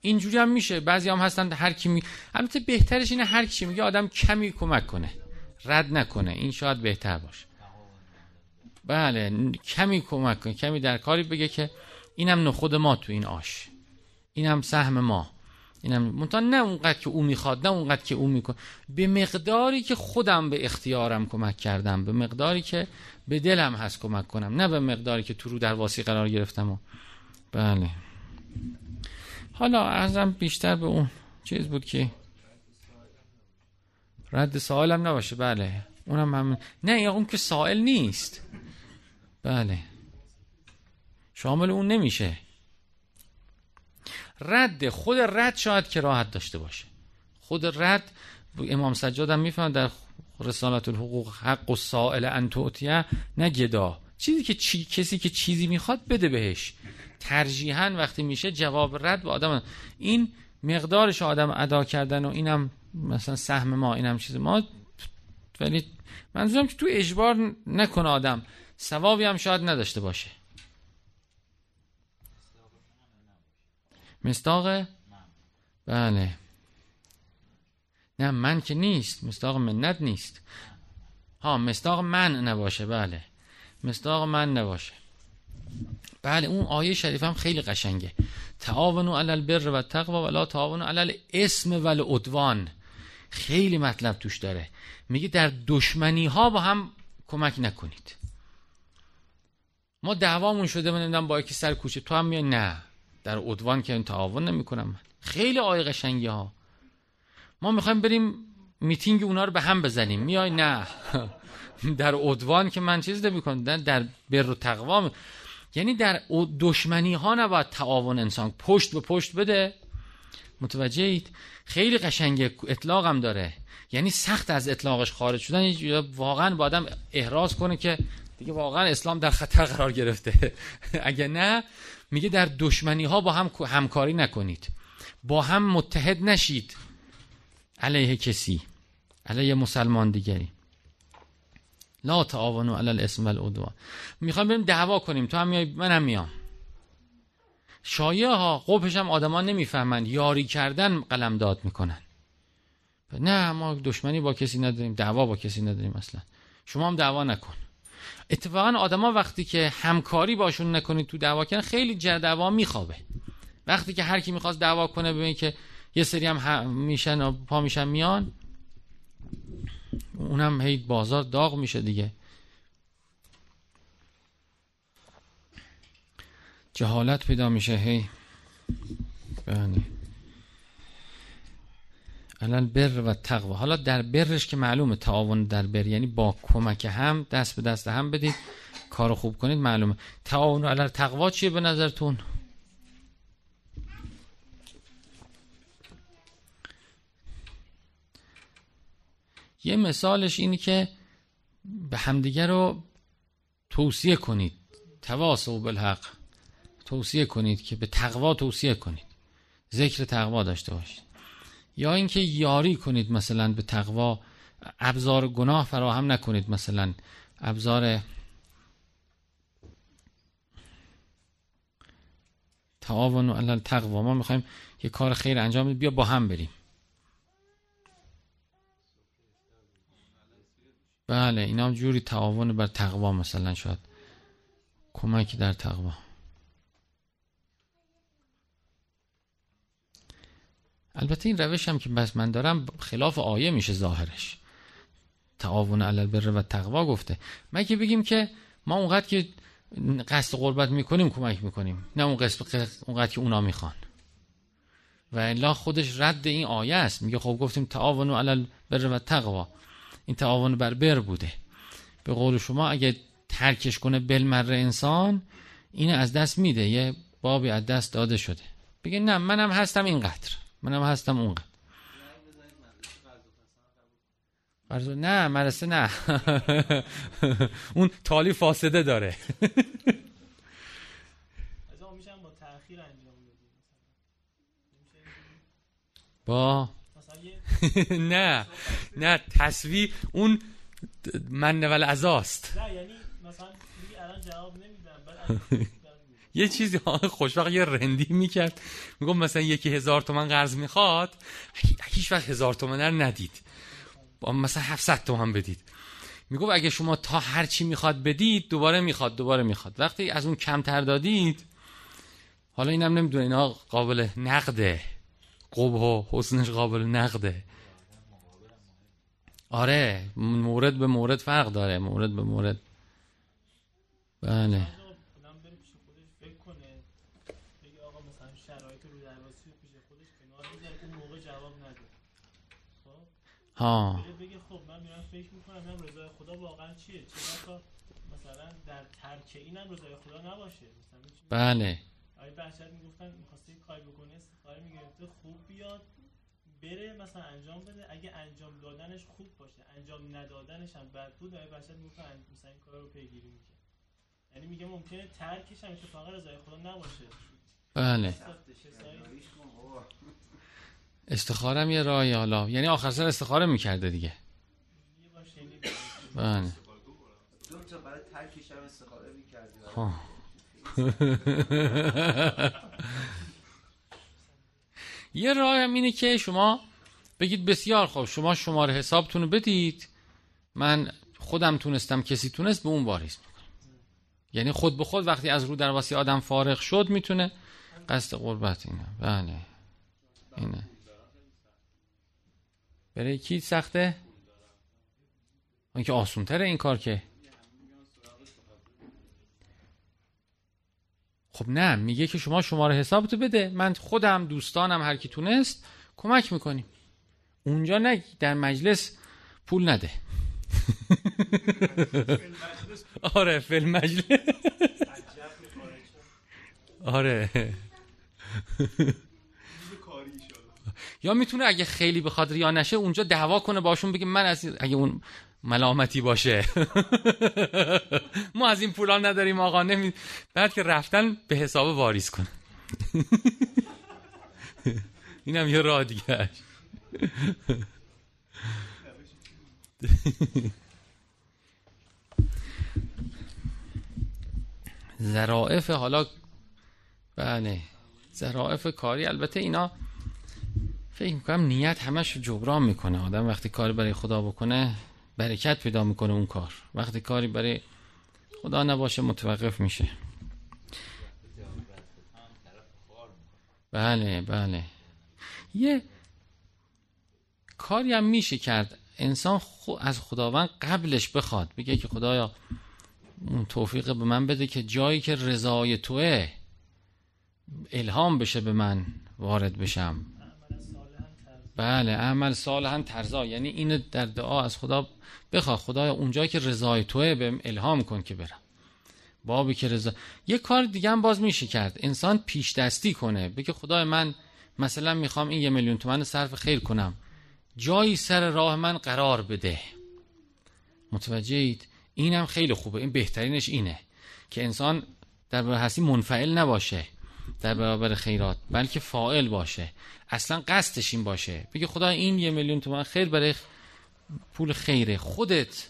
اینجوری 0.00 0.38
هم 0.38 0.48
میشه 0.48 0.80
بعضی 0.80 1.08
هم 1.08 1.18
هستن 1.18 1.52
هر 1.52 1.72
کی 1.72 1.88
می... 1.88 2.02
البته 2.34 2.60
بهترش 2.60 3.10
اینه 3.10 3.24
هر 3.24 3.46
کی 3.46 3.64
میگه 3.64 3.82
آدم 3.82 4.08
کمی 4.08 4.52
کمک 4.52 4.86
کنه 4.86 5.10
رد 5.64 5.92
نکنه 5.92 6.30
این 6.30 6.50
شاید 6.50 6.82
بهتر 6.82 7.18
باشه. 7.18 7.46
بله 8.84 9.52
کمی 9.52 10.00
کمک 10.00 10.40
کنه 10.40 10.54
کمی 10.54 10.80
در 10.80 10.98
کاری 10.98 11.22
بگه 11.22 11.48
که 11.48 11.70
اینم 12.18 12.48
نخود 12.48 12.74
ما 12.74 12.96
تو 12.96 13.12
این 13.12 13.26
آش. 13.26 13.68
اینم 14.32 14.62
سهم 14.62 15.00
ما. 15.00 15.30
اینم 15.82 16.02
منتها 16.02 16.40
نه 16.40 16.56
اونقدر 16.56 16.98
که 16.98 17.10
او 17.10 17.22
می‌خواد 17.22 17.66
نه 17.66 17.72
اونقدر 17.72 18.02
که 18.02 18.14
او 18.14 18.28
می‌کنه 18.28 18.56
به 18.88 19.06
مقداری 19.06 19.82
که 19.82 19.94
خودم 19.94 20.50
به 20.50 20.64
اختیارم 20.64 21.26
کمک 21.26 21.56
کردم 21.56 22.04
به 22.04 22.12
مقداری 22.12 22.62
که 22.62 22.86
به 23.28 23.40
دلم 23.40 23.74
هست 23.74 24.00
کمک 24.00 24.26
کنم 24.26 24.60
نه 24.60 24.68
به 24.68 24.80
مقداری 24.80 25.22
که 25.22 25.34
تو 25.34 25.50
رو 25.50 25.58
در 25.58 25.72
واسی 25.74 26.02
قرار 26.02 26.28
گرفتم 26.28 26.70
و 26.70 26.76
بله. 27.52 27.90
حالا 29.52 29.88
ارزم 29.88 30.30
بیشتر 30.30 30.76
به 30.76 30.86
اون 30.86 31.10
چیز 31.44 31.66
بود 31.68 31.84
که 31.84 32.10
رد 34.32 34.58
سوالم 34.58 35.06
نباشه 35.06 35.36
بله. 35.36 35.86
اونم 36.04 36.34
هم 36.34 36.58
نه 36.84 36.92
اون 36.92 37.24
که 37.24 37.36
سائل 37.36 37.78
نیست. 37.78 38.42
بله. 39.42 39.78
شامل 41.42 41.70
اون 41.70 41.86
نمیشه. 41.86 42.36
رد 44.40 44.88
خود 44.88 45.18
رد 45.18 45.56
شاید 45.56 45.88
که 45.88 46.00
راحت 46.00 46.30
داشته 46.30 46.58
باشه. 46.58 46.84
خود 47.40 47.82
رد 47.82 48.12
امام 48.58 48.94
سجاد 48.94 49.30
هم 49.30 49.40
میفهم 49.40 49.72
در 49.72 49.90
رسالت 50.40 50.88
الحقوق 50.88 51.34
حق 51.34 51.70
و 51.70 51.76
سائل 51.76 52.24
انتوتیه 52.24 53.04
نه 53.36 53.50
گدا. 53.50 54.00
چیزی 54.18 54.42
که 54.42 54.54
چی... 54.54 54.84
کسی 54.84 55.18
که 55.18 55.28
چیزی 55.28 55.66
می‌خواد 55.66 56.00
بده 56.08 56.28
بهش. 56.28 56.74
ترجیحاً 57.20 57.90
وقتی 57.96 58.22
میشه 58.22 58.52
جواب 58.52 59.06
رد 59.06 59.22
به 59.22 59.30
آدم. 59.30 59.62
این 59.98 60.32
مقدارش 60.62 61.22
آدم 61.22 61.50
ادا 61.56 61.84
کردن 61.84 62.24
و 62.24 62.28
اینم 62.28 62.70
مثلا 62.94 63.36
سهم 63.36 63.74
ما 63.74 63.94
اینم 63.94 64.18
چیز 64.18 64.36
ما. 64.36 64.62
ولی 65.60 65.84
منظورم 66.34 66.66
که 66.66 66.76
تو 66.76 66.86
اجبار 66.90 67.54
نکنه 67.66 68.08
آدم. 68.08 68.42
ثوابی 68.80 69.24
هم 69.24 69.36
شاید 69.36 69.68
نداشته 69.68 70.00
باشه. 70.00 70.37
مستاق 74.24 74.86
بله. 75.86 76.34
نه 78.18 78.30
من 78.30 78.60
که 78.60 78.74
نیست. 78.74 79.24
مستاق 79.24 79.56
منت 79.56 80.00
نیست. 80.00 80.40
ها 81.42 81.58
مستاق 81.58 82.00
من 82.00 82.48
نباشه. 82.48 82.86
بله. 82.86 83.24
مستاق 83.84 84.28
من 84.28 84.56
نباشه. 84.56 84.92
بله 86.22 86.46
اون 86.48 86.66
آیه 86.66 86.94
شریف 86.94 87.22
هم 87.22 87.34
خیلی 87.34 87.62
قشنگه. 87.62 88.12
تعاونو 88.60 89.16
علی 89.16 89.30
البر 89.30 89.68
و 89.68 89.82
تقوا 89.82 90.24
ولا 90.24 90.46
تعاونو 90.46 90.84
علی 90.84 91.00
الاسم 91.34 91.72
و 91.72 91.86
العدوان. 91.86 92.68
خیلی 93.30 93.78
مطلب 93.78 94.18
توش 94.18 94.38
داره. 94.38 94.68
میگه 95.08 95.28
در 95.28 95.52
دشمنی 95.66 96.26
ها 96.26 96.50
با 96.50 96.60
هم 96.60 96.92
کمک 97.28 97.54
نکنید. 97.58 98.14
ما 100.02 100.14
دعوامون 100.14 100.66
شده 100.66 100.90
من 100.90 101.26
با 101.26 101.40
یکی 101.40 101.54
سر 101.54 101.74
کوچه 101.74 102.00
تو 102.00 102.14
هم 102.14 102.26
میای؟ 102.26 102.42
نه. 102.42 102.82
در 103.28 103.38
عدوان 103.38 103.82
که 103.82 103.92
این 103.92 104.04
تعاون 104.04 104.44
نمی‌کنم. 104.44 105.00
خیلی 105.20 105.58
آیه 105.58 105.82
قشنگی 105.82 106.26
ها 106.26 106.52
ما 107.62 107.72
می‌خوایم 107.72 108.00
بریم 108.00 108.34
میتینگ 108.80 109.22
اونا 109.22 109.44
رو 109.44 109.52
به 109.52 109.60
هم 109.60 109.82
بزنیم. 109.82 110.20
میای 110.20 110.50
نه. 110.50 110.86
در 111.98 112.14
عدوان 112.14 112.70
که 112.70 112.80
من 112.80 113.00
چیز 113.00 113.24
نمی‌کنم. 113.24 113.64
در 113.64 114.04
بر 114.30 114.50
و 114.50 114.54
تقوا 114.54 115.10
یعنی 115.74 115.94
در 115.94 116.20
دشمنی 116.60 117.14
ها 117.14 117.34
نباید 117.34 117.68
تعاون 117.68 118.18
انسان 118.18 118.54
پشت 118.58 118.94
به 118.94 119.00
پشت 119.00 119.36
بده. 119.36 119.74
متوجهید 120.60 121.30
خیلی 121.64 121.98
قشنگ 121.98 122.50
اطلاقم 122.68 123.20
داره. 123.20 123.52
یعنی 123.92 124.10
سخت 124.10 124.50
از 124.50 124.68
اطلاقش 124.68 125.12
خارج 125.12 125.40
شدن. 125.40 126.00
واقعا 126.16 126.54
با 126.54 126.64
آدم 126.64 126.86
احراز 127.12 127.56
کنه 127.56 127.76
که 127.76 127.98
دیگه 128.38 128.52
واقعا 128.52 128.84
اسلام 128.84 129.18
در 129.18 129.30
خطر 129.30 129.64
قرار 129.64 129.92
گرفته. 129.92 130.52
اگه 131.02 131.28
نه 131.28 131.64
میگه 132.10 132.28
در 132.28 132.48
دشمنی 132.58 133.04
ها 133.04 133.20
با 133.20 133.32
هم 133.32 133.50
همکاری 133.66 134.12
نکنید. 134.12 134.68
با 135.24 135.42
هم 135.42 135.70
متحد 135.72 136.22
نشید. 136.22 136.76
علیه 137.80 138.16
کسی. 138.16 138.62
علیه 139.26 139.54
مسلمان 139.54 140.10
دیگری. 140.10 140.48
لا 142.04 142.24
تعاونوا 142.24 142.78
علی 142.78 142.88
الاسم 142.88 143.24
والعدوان. 143.24 143.74
می‌خوایم 144.20 144.48
بریم 144.48 144.62
دعوا 144.62 144.98
کنیم. 144.98 145.26
تو 145.26 145.36
هم 145.36 145.48
میای 145.48 145.64
منم 145.64 146.02
میام. 146.02 146.30
شایعه 147.82 148.28
ها 148.28 148.58
قبش 148.58 148.96
هم 148.96 149.10
آدما 149.10 149.40
نمی‌فهمند 149.40 150.08
یاری 150.08 150.44
کردن 150.44 151.00
قلم 151.00 151.38
داد 151.38 151.60
می‌کنن. 151.64 151.98
نه 153.12 153.52
ما 153.52 153.74
دشمنی 153.74 154.20
با 154.20 154.32
کسی 154.32 154.58
نداریم. 154.58 154.94
دعوا 154.94 155.26
با 155.26 155.36
کسی 155.36 155.62
نداریم 155.62 155.92
اصلا. 155.92 156.20
شما 156.64 156.88
هم 156.88 156.96
دعوا 156.96 157.24
نکن. 157.24 157.54
اتفاقا 158.30 158.78
آدما 158.78 159.12
وقتی 159.12 159.44
که 159.44 159.68
همکاری 159.68 160.36
باشون 160.36 160.76
نکنید 160.76 161.06
تو 161.06 161.18
دعوا 161.18 161.44
کردن 161.44 161.62
خیلی 161.62 161.94
جر 161.94 162.18
دعوا 162.18 162.50
میخوابه. 162.50 162.94
وقتی 163.66 163.92
که 163.92 164.02
هر 164.02 164.20
کی 164.20 164.32
می‌خواست 164.32 164.58
دعوا 164.58 164.86
کنه 164.86 165.12
ببین 165.12 165.34
که 165.34 165.54
یه 165.94 166.04
سری 166.04 166.26
هم, 166.26 166.70
میشن 166.70 167.22
و 167.22 167.32
پا 167.32 167.60
میشن 167.60 167.88
میان. 167.88 168.32
اونم 170.18 170.60
هی 170.60 170.76
بازار 170.76 171.22
داغ 171.22 171.54
میشه 171.54 171.80
دیگه. 171.80 172.12
جهالت 176.74 177.26
پیدا 177.26 177.48
میشه 177.48 177.76
هی. 177.76 178.08
بله 179.46 179.97
الان 182.40 182.66
بر 182.66 183.00
و 183.00 183.14
تقوا. 183.14 183.54
حالا 183.54 183.76
در 183.76 184.02
برش 184.02 184.46
که 184.46 184.56
معلومه 184.56 184.96
تعاون 184.96 185.44
در 185.44 185.66
بر 185.66 185.86
یعنی 185.86 186.06
با 186.06 186.36
کمک 186.42 186.84
هم 186.84 187.26
دست 187.30 187.56
به 187.56 187.62
دست 187.62 187.88
هم 187.88 188.10
بدید 188.10 188.34
کارو 188.90 189.14
خوب 189.14 189.38
کنید 189.38 189.58
معلومه. 189.58 189.96
تعاون 190.24 190.64
علی 190.64 190.88
تقوا 190.88 191.30
چیه 191.30 191.50
به 191.50 191.60
نظرتون؟ 191.60 192.18
یه 199.64 199.76
مثالش 199.76 200.40
اینی 200.40 200.56
که 200.56 200.88
به 201.64 201.96
همدیگه 201.96 202.46
رو 202.46 202.82
توصیه 203.70 204.16
کنید. 204.16 204.52
تواصل 205.02 205.58
بالحق. 205.58 206.06
توصیه 206.84 207.24
کنید 207.24 207.62
که 207.62 207.76
به 207.76 207.86
تقوا 207.86 208.34
توصیه 208.34 208.74
کنید. 208.74 209.06
ذکر 209.74 210.04
تقوا 210.04 210.42
داشته 210.42 210.74
باشید. 210.74 211.07
یا 211.78 211.94
اینکه 211.94 212.20
یاری 212.20 212.76
کنید 212.76 213.12
مثلا 213.12 213.52
به 213.52 213.62
تقوا 213.62 214.20
ابزار 214.80 215.28
گناه 215.28 215.66
فراهم 215.66 216.12
نکنید 216.12 216.50
مثلا. 216.50 216.94
ابزار 217.40 218.00
تعاون 222.80 223.30
و 223.30 223.34
علل 223.34 223.58
تقوا 223.58 224.02
ما 224.02 224.14
می‌خوایم 224.14 224.44
یه 224.82 224.90
کار 224.90 225.14
خیر 225.14 225.38
انجام 225.38 225.66
بدیم. 225.66 225.78
بیا 225.78 225.90
با 225.90 226.04
هم 226.04 226.28
بریم. 226.28 226.50
بله 231.06 231.40
اینا 231.40 231.72
جوری 231.72 232.00
تعاون 232.00 232.56
بر 232.56 232.66
تقوا 232.66 233.12
مثلا 233.12 233.54
شاید. 233.54 233.78
کمکی 234.92 235.36
در 235.36 235.52
تقوا. 235.52 236.07
البته 240.98 241.28
این 241.28 241.38
روش 241.38 241.68
هم 241.68 241.78
که 241.78 241.88
بس 241.88 242.16
من 242.16 242.30
دارم 242.30 242.66
خلاف 242.78 243.18
آیه 243.18 243.50
میشه 243.50 243.72
ظاهرش. 243.72 244.36
تعاون 245.38 245.82
علی 245.82 246.00
البر 246.00 246.28
و 246.28 246.42
تقوا 246.42 246.86
گفته. 246.86 247.18
مگه 247.52 247.76
بگیم 247.76 248.02
که 248.02 248.30
ما 248.66 248.76
اونقدر 248.76 249.06
که 249.06 249.28
قصد 250.08 250.38
قربت 250.38 250.70
می‌کنیم 250.70 251.10
کمک 251.10 251.44
می‌کنیم. 251.44 251.86
نه 251.96 252.02
اون 252.02 252.16
قصد 252.16 252.68
اونقدر 252.86 253.12
که 253.12 253.20
اونا 253.20 253.40
می‌خوان. 253.40 253.74
و 255.12 255.18
الا 255.18 255.54
خودش 255.54 256.00
رد 256.00 256.26
این 256.26 256.46
آیه 256.46 256.74
است. 256.74 257.02
میگه 257.02 257.18
خب 257.18 257.36
گفتیم 257.40 257.64
تعاون 257.64 258.10
علی 258.10 258.30
البر 258.30 258.86
و 258.86 258.98
تقوا. 258.98 259.48
این 260.06 260.14
تعاون 260.14 260.56
بر 260.56 260.74
بر 260.74 261.00
بوده. 261.00 261.32
به 262.04 262.14
قول 262.14 262.38
شما 262.38 262.68
اگه 262.68 262.96
ترکش 263.28 263.78
کنه 263.78 264.00
بلمر 264.00 264.52
انسان 264.52 265.22
این 265.72 265.94
از 265.94 266.12
دست 266.12 266.38
میده. 266.38 266.68
یه 266.68 266.94
بابی 267.22 267.50
از 267.50 267.66
دست 267.66 267.92
داده 267.92 268.16
شده. 268.16 268.42
بگه 268.84 269.00
نه 269.00 269.18
منم 269.18 269.50
هستم 269.50 269.84
اینقدر. 269.84 270.30
منم 270.62 270.82
هستم 270.82 271.18
اونقدر 271.18 271.42
قرض 274.70 274.88
نه 274.88 275.28
مرسه 275.28 275.66
نه. 275.66 275.90
اون 277.76 277.90
تالی 278.04 278.32
فاسده 278.32 278.82
داره. 278.82 279.16
با 286.26 286.68
نه 287.90 288.46
نه 288.96 289.18
تصوی 289.18 289.92
اون 290.12 290.38
من 291.28 291.64
ول 291.64 291.82
ازاست. 291.82 292.56
نه 292.56 292.74
یعنی 292.74 292.92
مثلا 293.24 293.48
الان 293.98 294.20
جواب 294.20 294.56
نمیدم 294.58 295.70
یه 296.38 296.48
چیزی 296.48 296.78
خوشبخت 297.10 297.50
یه 297.50 297.64
رندی 297.64 298.06
می‌کرد. 298.10 298.60
میگم 299.00 299.16
مثلا 299.16 299.42
یکی 299.42 299.74
هزار 299.74 300.02
تومن 300.02 300.28
قرض 300.28 300.56
می‌خواد. 300.56 301.14
هیچ 301.90 302.12
وقت 302.12 302.28
هزار 302.28 302.54
تومن 302.54 302.80
رو 302.80 303.02
ندید. 303.02 303.40
با 304.20 304.32
مثلا 304.32 304.62
700 304.62 305.04
تومن 305.04 305.32
بدید. 305.32 305.58
میگم 306.30 306.50
اگه 306.50 306.70
شما 306.70 306.96
تا 306.96 307.20
هر 307.20 307.46
چی 307.46 307.64
می‌خواد 307.64 308.02
بدید 308.02 308.48
دوباره 308.48 308.80
می‌خواد 308.80 309.16
دوباره 309.16 309.42
می‌خواد. 309.42 309.74
وقتی 309.80 310.10
از 310.10 310.26
اون 310.26 310.34
کمتر 310.34 310.80
دادید 310.80 311.44
حالا 312.52 312.70
اینم 312.70 312.98
نمی‌دونه 312.98 313.24
اینا 313.24 313.48
قابل 313.48 314.08
نقده. 314.16 314.80
قبه 315.52 315.62
و 315.62 316.02
حسنش 316.10 316.50
قابل 316.50 316.82
نقده. 316.82 317.44
آره 319.50 320.04
مورد 320.16 320.78
به 320.78 320.86
مورد 320.86 321.18
فرق 321.18 321.52
داره. 321.52 321.78
مورد 321.78 322.16
به 322.16 322.22
مورد. 322.22 322.60
بله. 324.22 324.77
ها. 333.58 334.04
بگه 334.20 334.38
خب 334.48 334.60
من 334.68 334.82
میرم 334.82 335.02
فکر 335.02 335.34
می‌کنم 335.34 335.62
من 335.62 335.78
رضای 335.78 336.08
خدا 336.08 336.38
واقعا 336.38 336.74
چیه؟ 336.74 337.04
چرا 337.04 337.62
مثلا 338.14 338.48
در 338.66 338.84
ترک 338.84 339.32
اینم 339.34 339.70
رضای 339.70 339.96
خدا 339.96 340.34
نباشه؟ 340.34 340.66
مثلا 340.78 341.00
بله. 341.30 341.78
آقای 342.16 342.30
بحشت 342.30 342.60
می‌گفتن 342.60 343.14
می‌خواسته 343.14 343.54
کاری 343.54 343.82
بکنه 343.82 344.14
استخاره 344.14 344.60
می‌گرفته 344.60 345.06
خوب 345.06 345.46
بیاد 345.46 345.82
بره 346.62 346.92
مثلا 346.92 347.22
انجام 347.22 347.64
بده. 347.64 347.92
اگه 347.92 348.12
انجام 348.12 348.58
دادنش 348.58 349.06
خوب 349.06 349.36
باشه 349.38 349.62
انجام 349.76 350.16
ندادنش 350.16 350.76
هم 350.76 350.88
بد 350.88 351.12
بود 351.14 351.34
آقای 351.34 351.50
بحشت 351.50 351.70
می‌گفتن 351.70 352.24
مثلا 352.32 352.50
این 352.50 352.60
کار 352.60 352.80
رو 352.80 352.88
پیگیری 352.88 353.28
می‌کنه. 353.28 353.58
یعنی 354.34 354.46
میگه 354.46 354.66
ممکنه 354.66 355.06
ترکش 355.06 355.64
هم 355.64 355.72
اتفاقا 355.72 356.10
رضای 356.10 356.38
خدا 356.38 356.56
نباشه. 356.56 357.04
بله. 357.74 358.14
استخارم 361.10 361.70
یه 361.70 361.82
راهی 361.82 362.12
حالا. 362.12 362.48
یعنی 362.48 362.66
آخر 362.66 362.90
سر 362.90 363.06
استخاره 363.06 363.46
می‌کرده 363.46 363.90
دیگه. 363.90 364.12
بله. 366.14 366.52
خب. 369.74 369.90
یه 375.14 375.34
راه 375.34 375.56
هم 375.56 375.74
اینه 375.74 375.92
که 375.92 376.16
شما 376.16 376.60
بگید 377.20 377.44
بسیار 377.44 377.86
خوب 377.86 378.04
شما 378.04 378.34
شماره 378.34 378.74
حسابتون 378.74 379.22
رو 379.22 379.28
بدید. 379.28 379.88
من 380.54 380.92
خودم 381.18 381.56
تونستم 381.56 382.02
کسی 382.02 382.30
تونست 382.30 382.62
به 382.62 382.68
اون 382.68 382.84
واریز 382.84 383.18
می‌کنم 383.26 383.44
یعنی 384.32 384.52
خود 384.52 384.76
به 384.76 384.84
خود 384.84 385.06
وقتی 385.06 385.28
از 385.28 385.44
رو 385.44 385.56
در 385.56 385.70
واسی 385.70 385.94
آدم 385.94 386.20
فارغ 386.20 386.60
شد 386.60 386.86
می‌تونه. 386.88 387.32
قصد 387.88 388.16
قربت 388.16 388.66
اینه. 388.66 388.84
بله. 389.00 389.36
اینه. 390.36 390.64
برای 392.98 393.18
کی 393.18 393.40
سخته؟ 393.40 393.96
اون 395.74 395.84
که 395.84 395.92
آسون 395.92 396.24
تره 396.24 396.44
این 396.44 396.56
کار 396.56 396.78
که. 396.78 397.02
خب 401.32 401.48
نه 401.48 401.76
میگه 401.76 402.06
که 402.06 402.18
شما 402.18 402.42
شماره 402.42 402.74
حسابتو 402.74 403.16
بده. 403.16 403.48
من 403.48 403.74
خودم 403.74 404.26
دوستانم 404.26 404.82
هر 404.82 404.96
کی 404.96 405.08
تونست 405.08 405.64
کمک 405.96 406.32
می‌کنیم. 406.32 406.64
اونجا 407.44 407.78
نه 407.78 408.04
در 408.20 408.34
مجلس 408.34 408.96
پول 409.46 409.68
نده. 409.68 409.90
آره 413.14 413.38
فیلم 413.38 413.70
مجلس. 413.70 414.04
آره. 416.84 417.54
یا 421.02 421.14
می‌تونه 421.14 421.44
اگه 421.44 421.64
خیلی 421.64 422.00
بخواد 422.00 422.32
ریا 422.32 422.50
نشه 422.50 422.76
اونجا 422.76 423.02
دعوا 423.02 423.40
کنه 423.40 423.60
باشون 423.60 423.92
بگه 423.92 424.06
من 424.06 424.26
از 424.26 424.44
اگه 424.60 424.76
اون 424.76 425.00
ملامتی 425.44 426.00
باشه. 426.00 426.44
ما 428.34 428.48
از 428.48 428.60
این 428.60 428.72
پولا 428.72 428.98
نداریم 428.98 429.40
آقا 429.40 429.62
نمی 429.62 429.92
بعد 430.34 430.54
که 430.54 430.62
رفتن 430.62 431.16
به 431.28 431.36
حساب 431.36 431.76
واریز 431.76 432.10
کنه 432.10 432.26
اینم 435.24 435.48
یه 435.48 435.60
راه 435.60 435.84
دیگه 435.84 436.30
زرائف 444.98 445.70
حالا 445.70 446.06
بله. 447.16 447.60
زرائف 448.12 448.66
کاری 448.66 449.06
البته 449.06 449.40
اینا 449.40 449.70
فکر 450.98 451.14
می‌کنم 451.14 451.46
نیت 451.46 451.82
همش 451.82 452.16
جبران 452.16 452.62
می‌کنه. 452.62 453.06
آدم 453.06 453.26
وقتی 453.26 453.48
کاری 453.48 453.72
برای 453.72 453.92
خدا 453.92 454.22
بکنه 454.22 454.74
برکت 455.16 455.60
پیدا 455.60 455.84
می‌کنه 455.84 456.12
اون 456.12 456.26
کار. 456.26 456.54
وقتی 456.74 457.00
کاری 457.00 457.26
برای 457.26 457.60
خدا 458.42 458.62
نباشه 458.62 459.02
متوقف 459.02 459.60
میشه. 459.60 459.88
بله 463.72 464.20
بله. 464.20 464.64
یه 465.54 465.82
کاری 467.58 467.92
هم 467.92 468.04
میشه 468.04 468.38
کرد. 468.38 468.78
انسان 468.98 469.40
از 469.80 470.00
خداوند 470.00 470.48
قبلش 470.62 471.08
بخواد. 471.08 471.50
بگه 471.56 471.76
که 471.76 471.88
خدایا 471.88 472.30
اون 473.26 473.44
توفیق 473.44 473.86
به 473.86 474.04
من 474.04 474.26
بده 474.26 474.46
که 474.46 474.62
جایی 474.62 475.00
که 475.00 475.14
رضای 475.14 475.78
توه 475.78 476.28
الهام 477.72 478.18
بشه 478.18 478.40
به 478.40 478.52
من 478.52 478.86
وارد 479.18 479.58
بشم. 479.58 480.17
بله 481.58 481.92
عمل 481.92 482.32
صالحا 482.32 482.82
ترزا 482.82 483.26
یعنی 483.26 483.48
این 483.48 483.84
در 483.92 484.06
دعا 484.06 484.44
از 484.44 484.56
خدا 484.56 484.88
بخواه 485.32 485.58
خدایا 485.58 485.92
اونجایی 485.92 486.28
که 486.28 486.38
رضای 486.38 486.84
توه 486.84 487.14
بهم 487.14 487.40
الهام 487.44 487.82
کن 487.82 488.02
که 488.02 488.14
برم. 488.14 488.38
بابی 489.24 489.54
که 489.54 489.68
رضا. 489.68 489.92
یه 490.26 490.38
کار 490.38 490.64
دیگه 490.64 490.90
هم 490.90 491.02
باز 491.02 491.20
میشه 491.20 491.46
کرد. 491.46 491.78
انسان 491.82 492.18
پیش 492.18 492.52
دستی 492.52 492.92
کنه. 492.92 493.28
بگه 493.28 493.52
خدای 493.52 493.84
من 493.84 494.14
مثلا 494.58 494.94
می‌خوام 494.94 495.28
این 495.28 495.42
یه 495.42 495.50
میلیون 495.50 495.78
تومن 495.78 496.04
صرف 496.04 496.34
خیر 496.34 496.60
کنم. 496.60 496.94
جایی 497.56 497.96
سر 497.96 498.30
راه 498.30 498.56
من 498.56 498.78
قرار 498.78 499.22
بده. 499.22 499.60
متوجهید 500.92 501.66
اینم 501.94 502.26
خیلی 502.26 502.54
خوبه. 502.54 502.80
این 502.80 502.92
بهترینش 502.92 503.48
اینه 503.48 503.78
که 504.30 504.44
انسان 504.44 504.82
در 505.30 505.44
هستی 505.44 505.80
منفعل 505.80 506.38
نباشه. 506.38 506.84
در 507.40 507.54
برابر 507.54 507.94
خیرات 507.94 508.36
بلکه 508.50 508.80
فائل 508.80 509.28
باشه. 509.28 509.72
اصلا 510.10 510.42
قصدش 510.48 510.94
این 510.94 511.04
باشه. 511.04 511.48
بگه 511.54 511.66
خدا 511.66 511.88
این 511.88 512.18
یه 512.18 512.30
میلیون 512.30 512.60
تومن 512.60 512.82
خیر 512.82 513.08
برای 513.08 513.34
پول 514.34 514.52
خیره 514.52 514.96
خودت. 514.96 515.68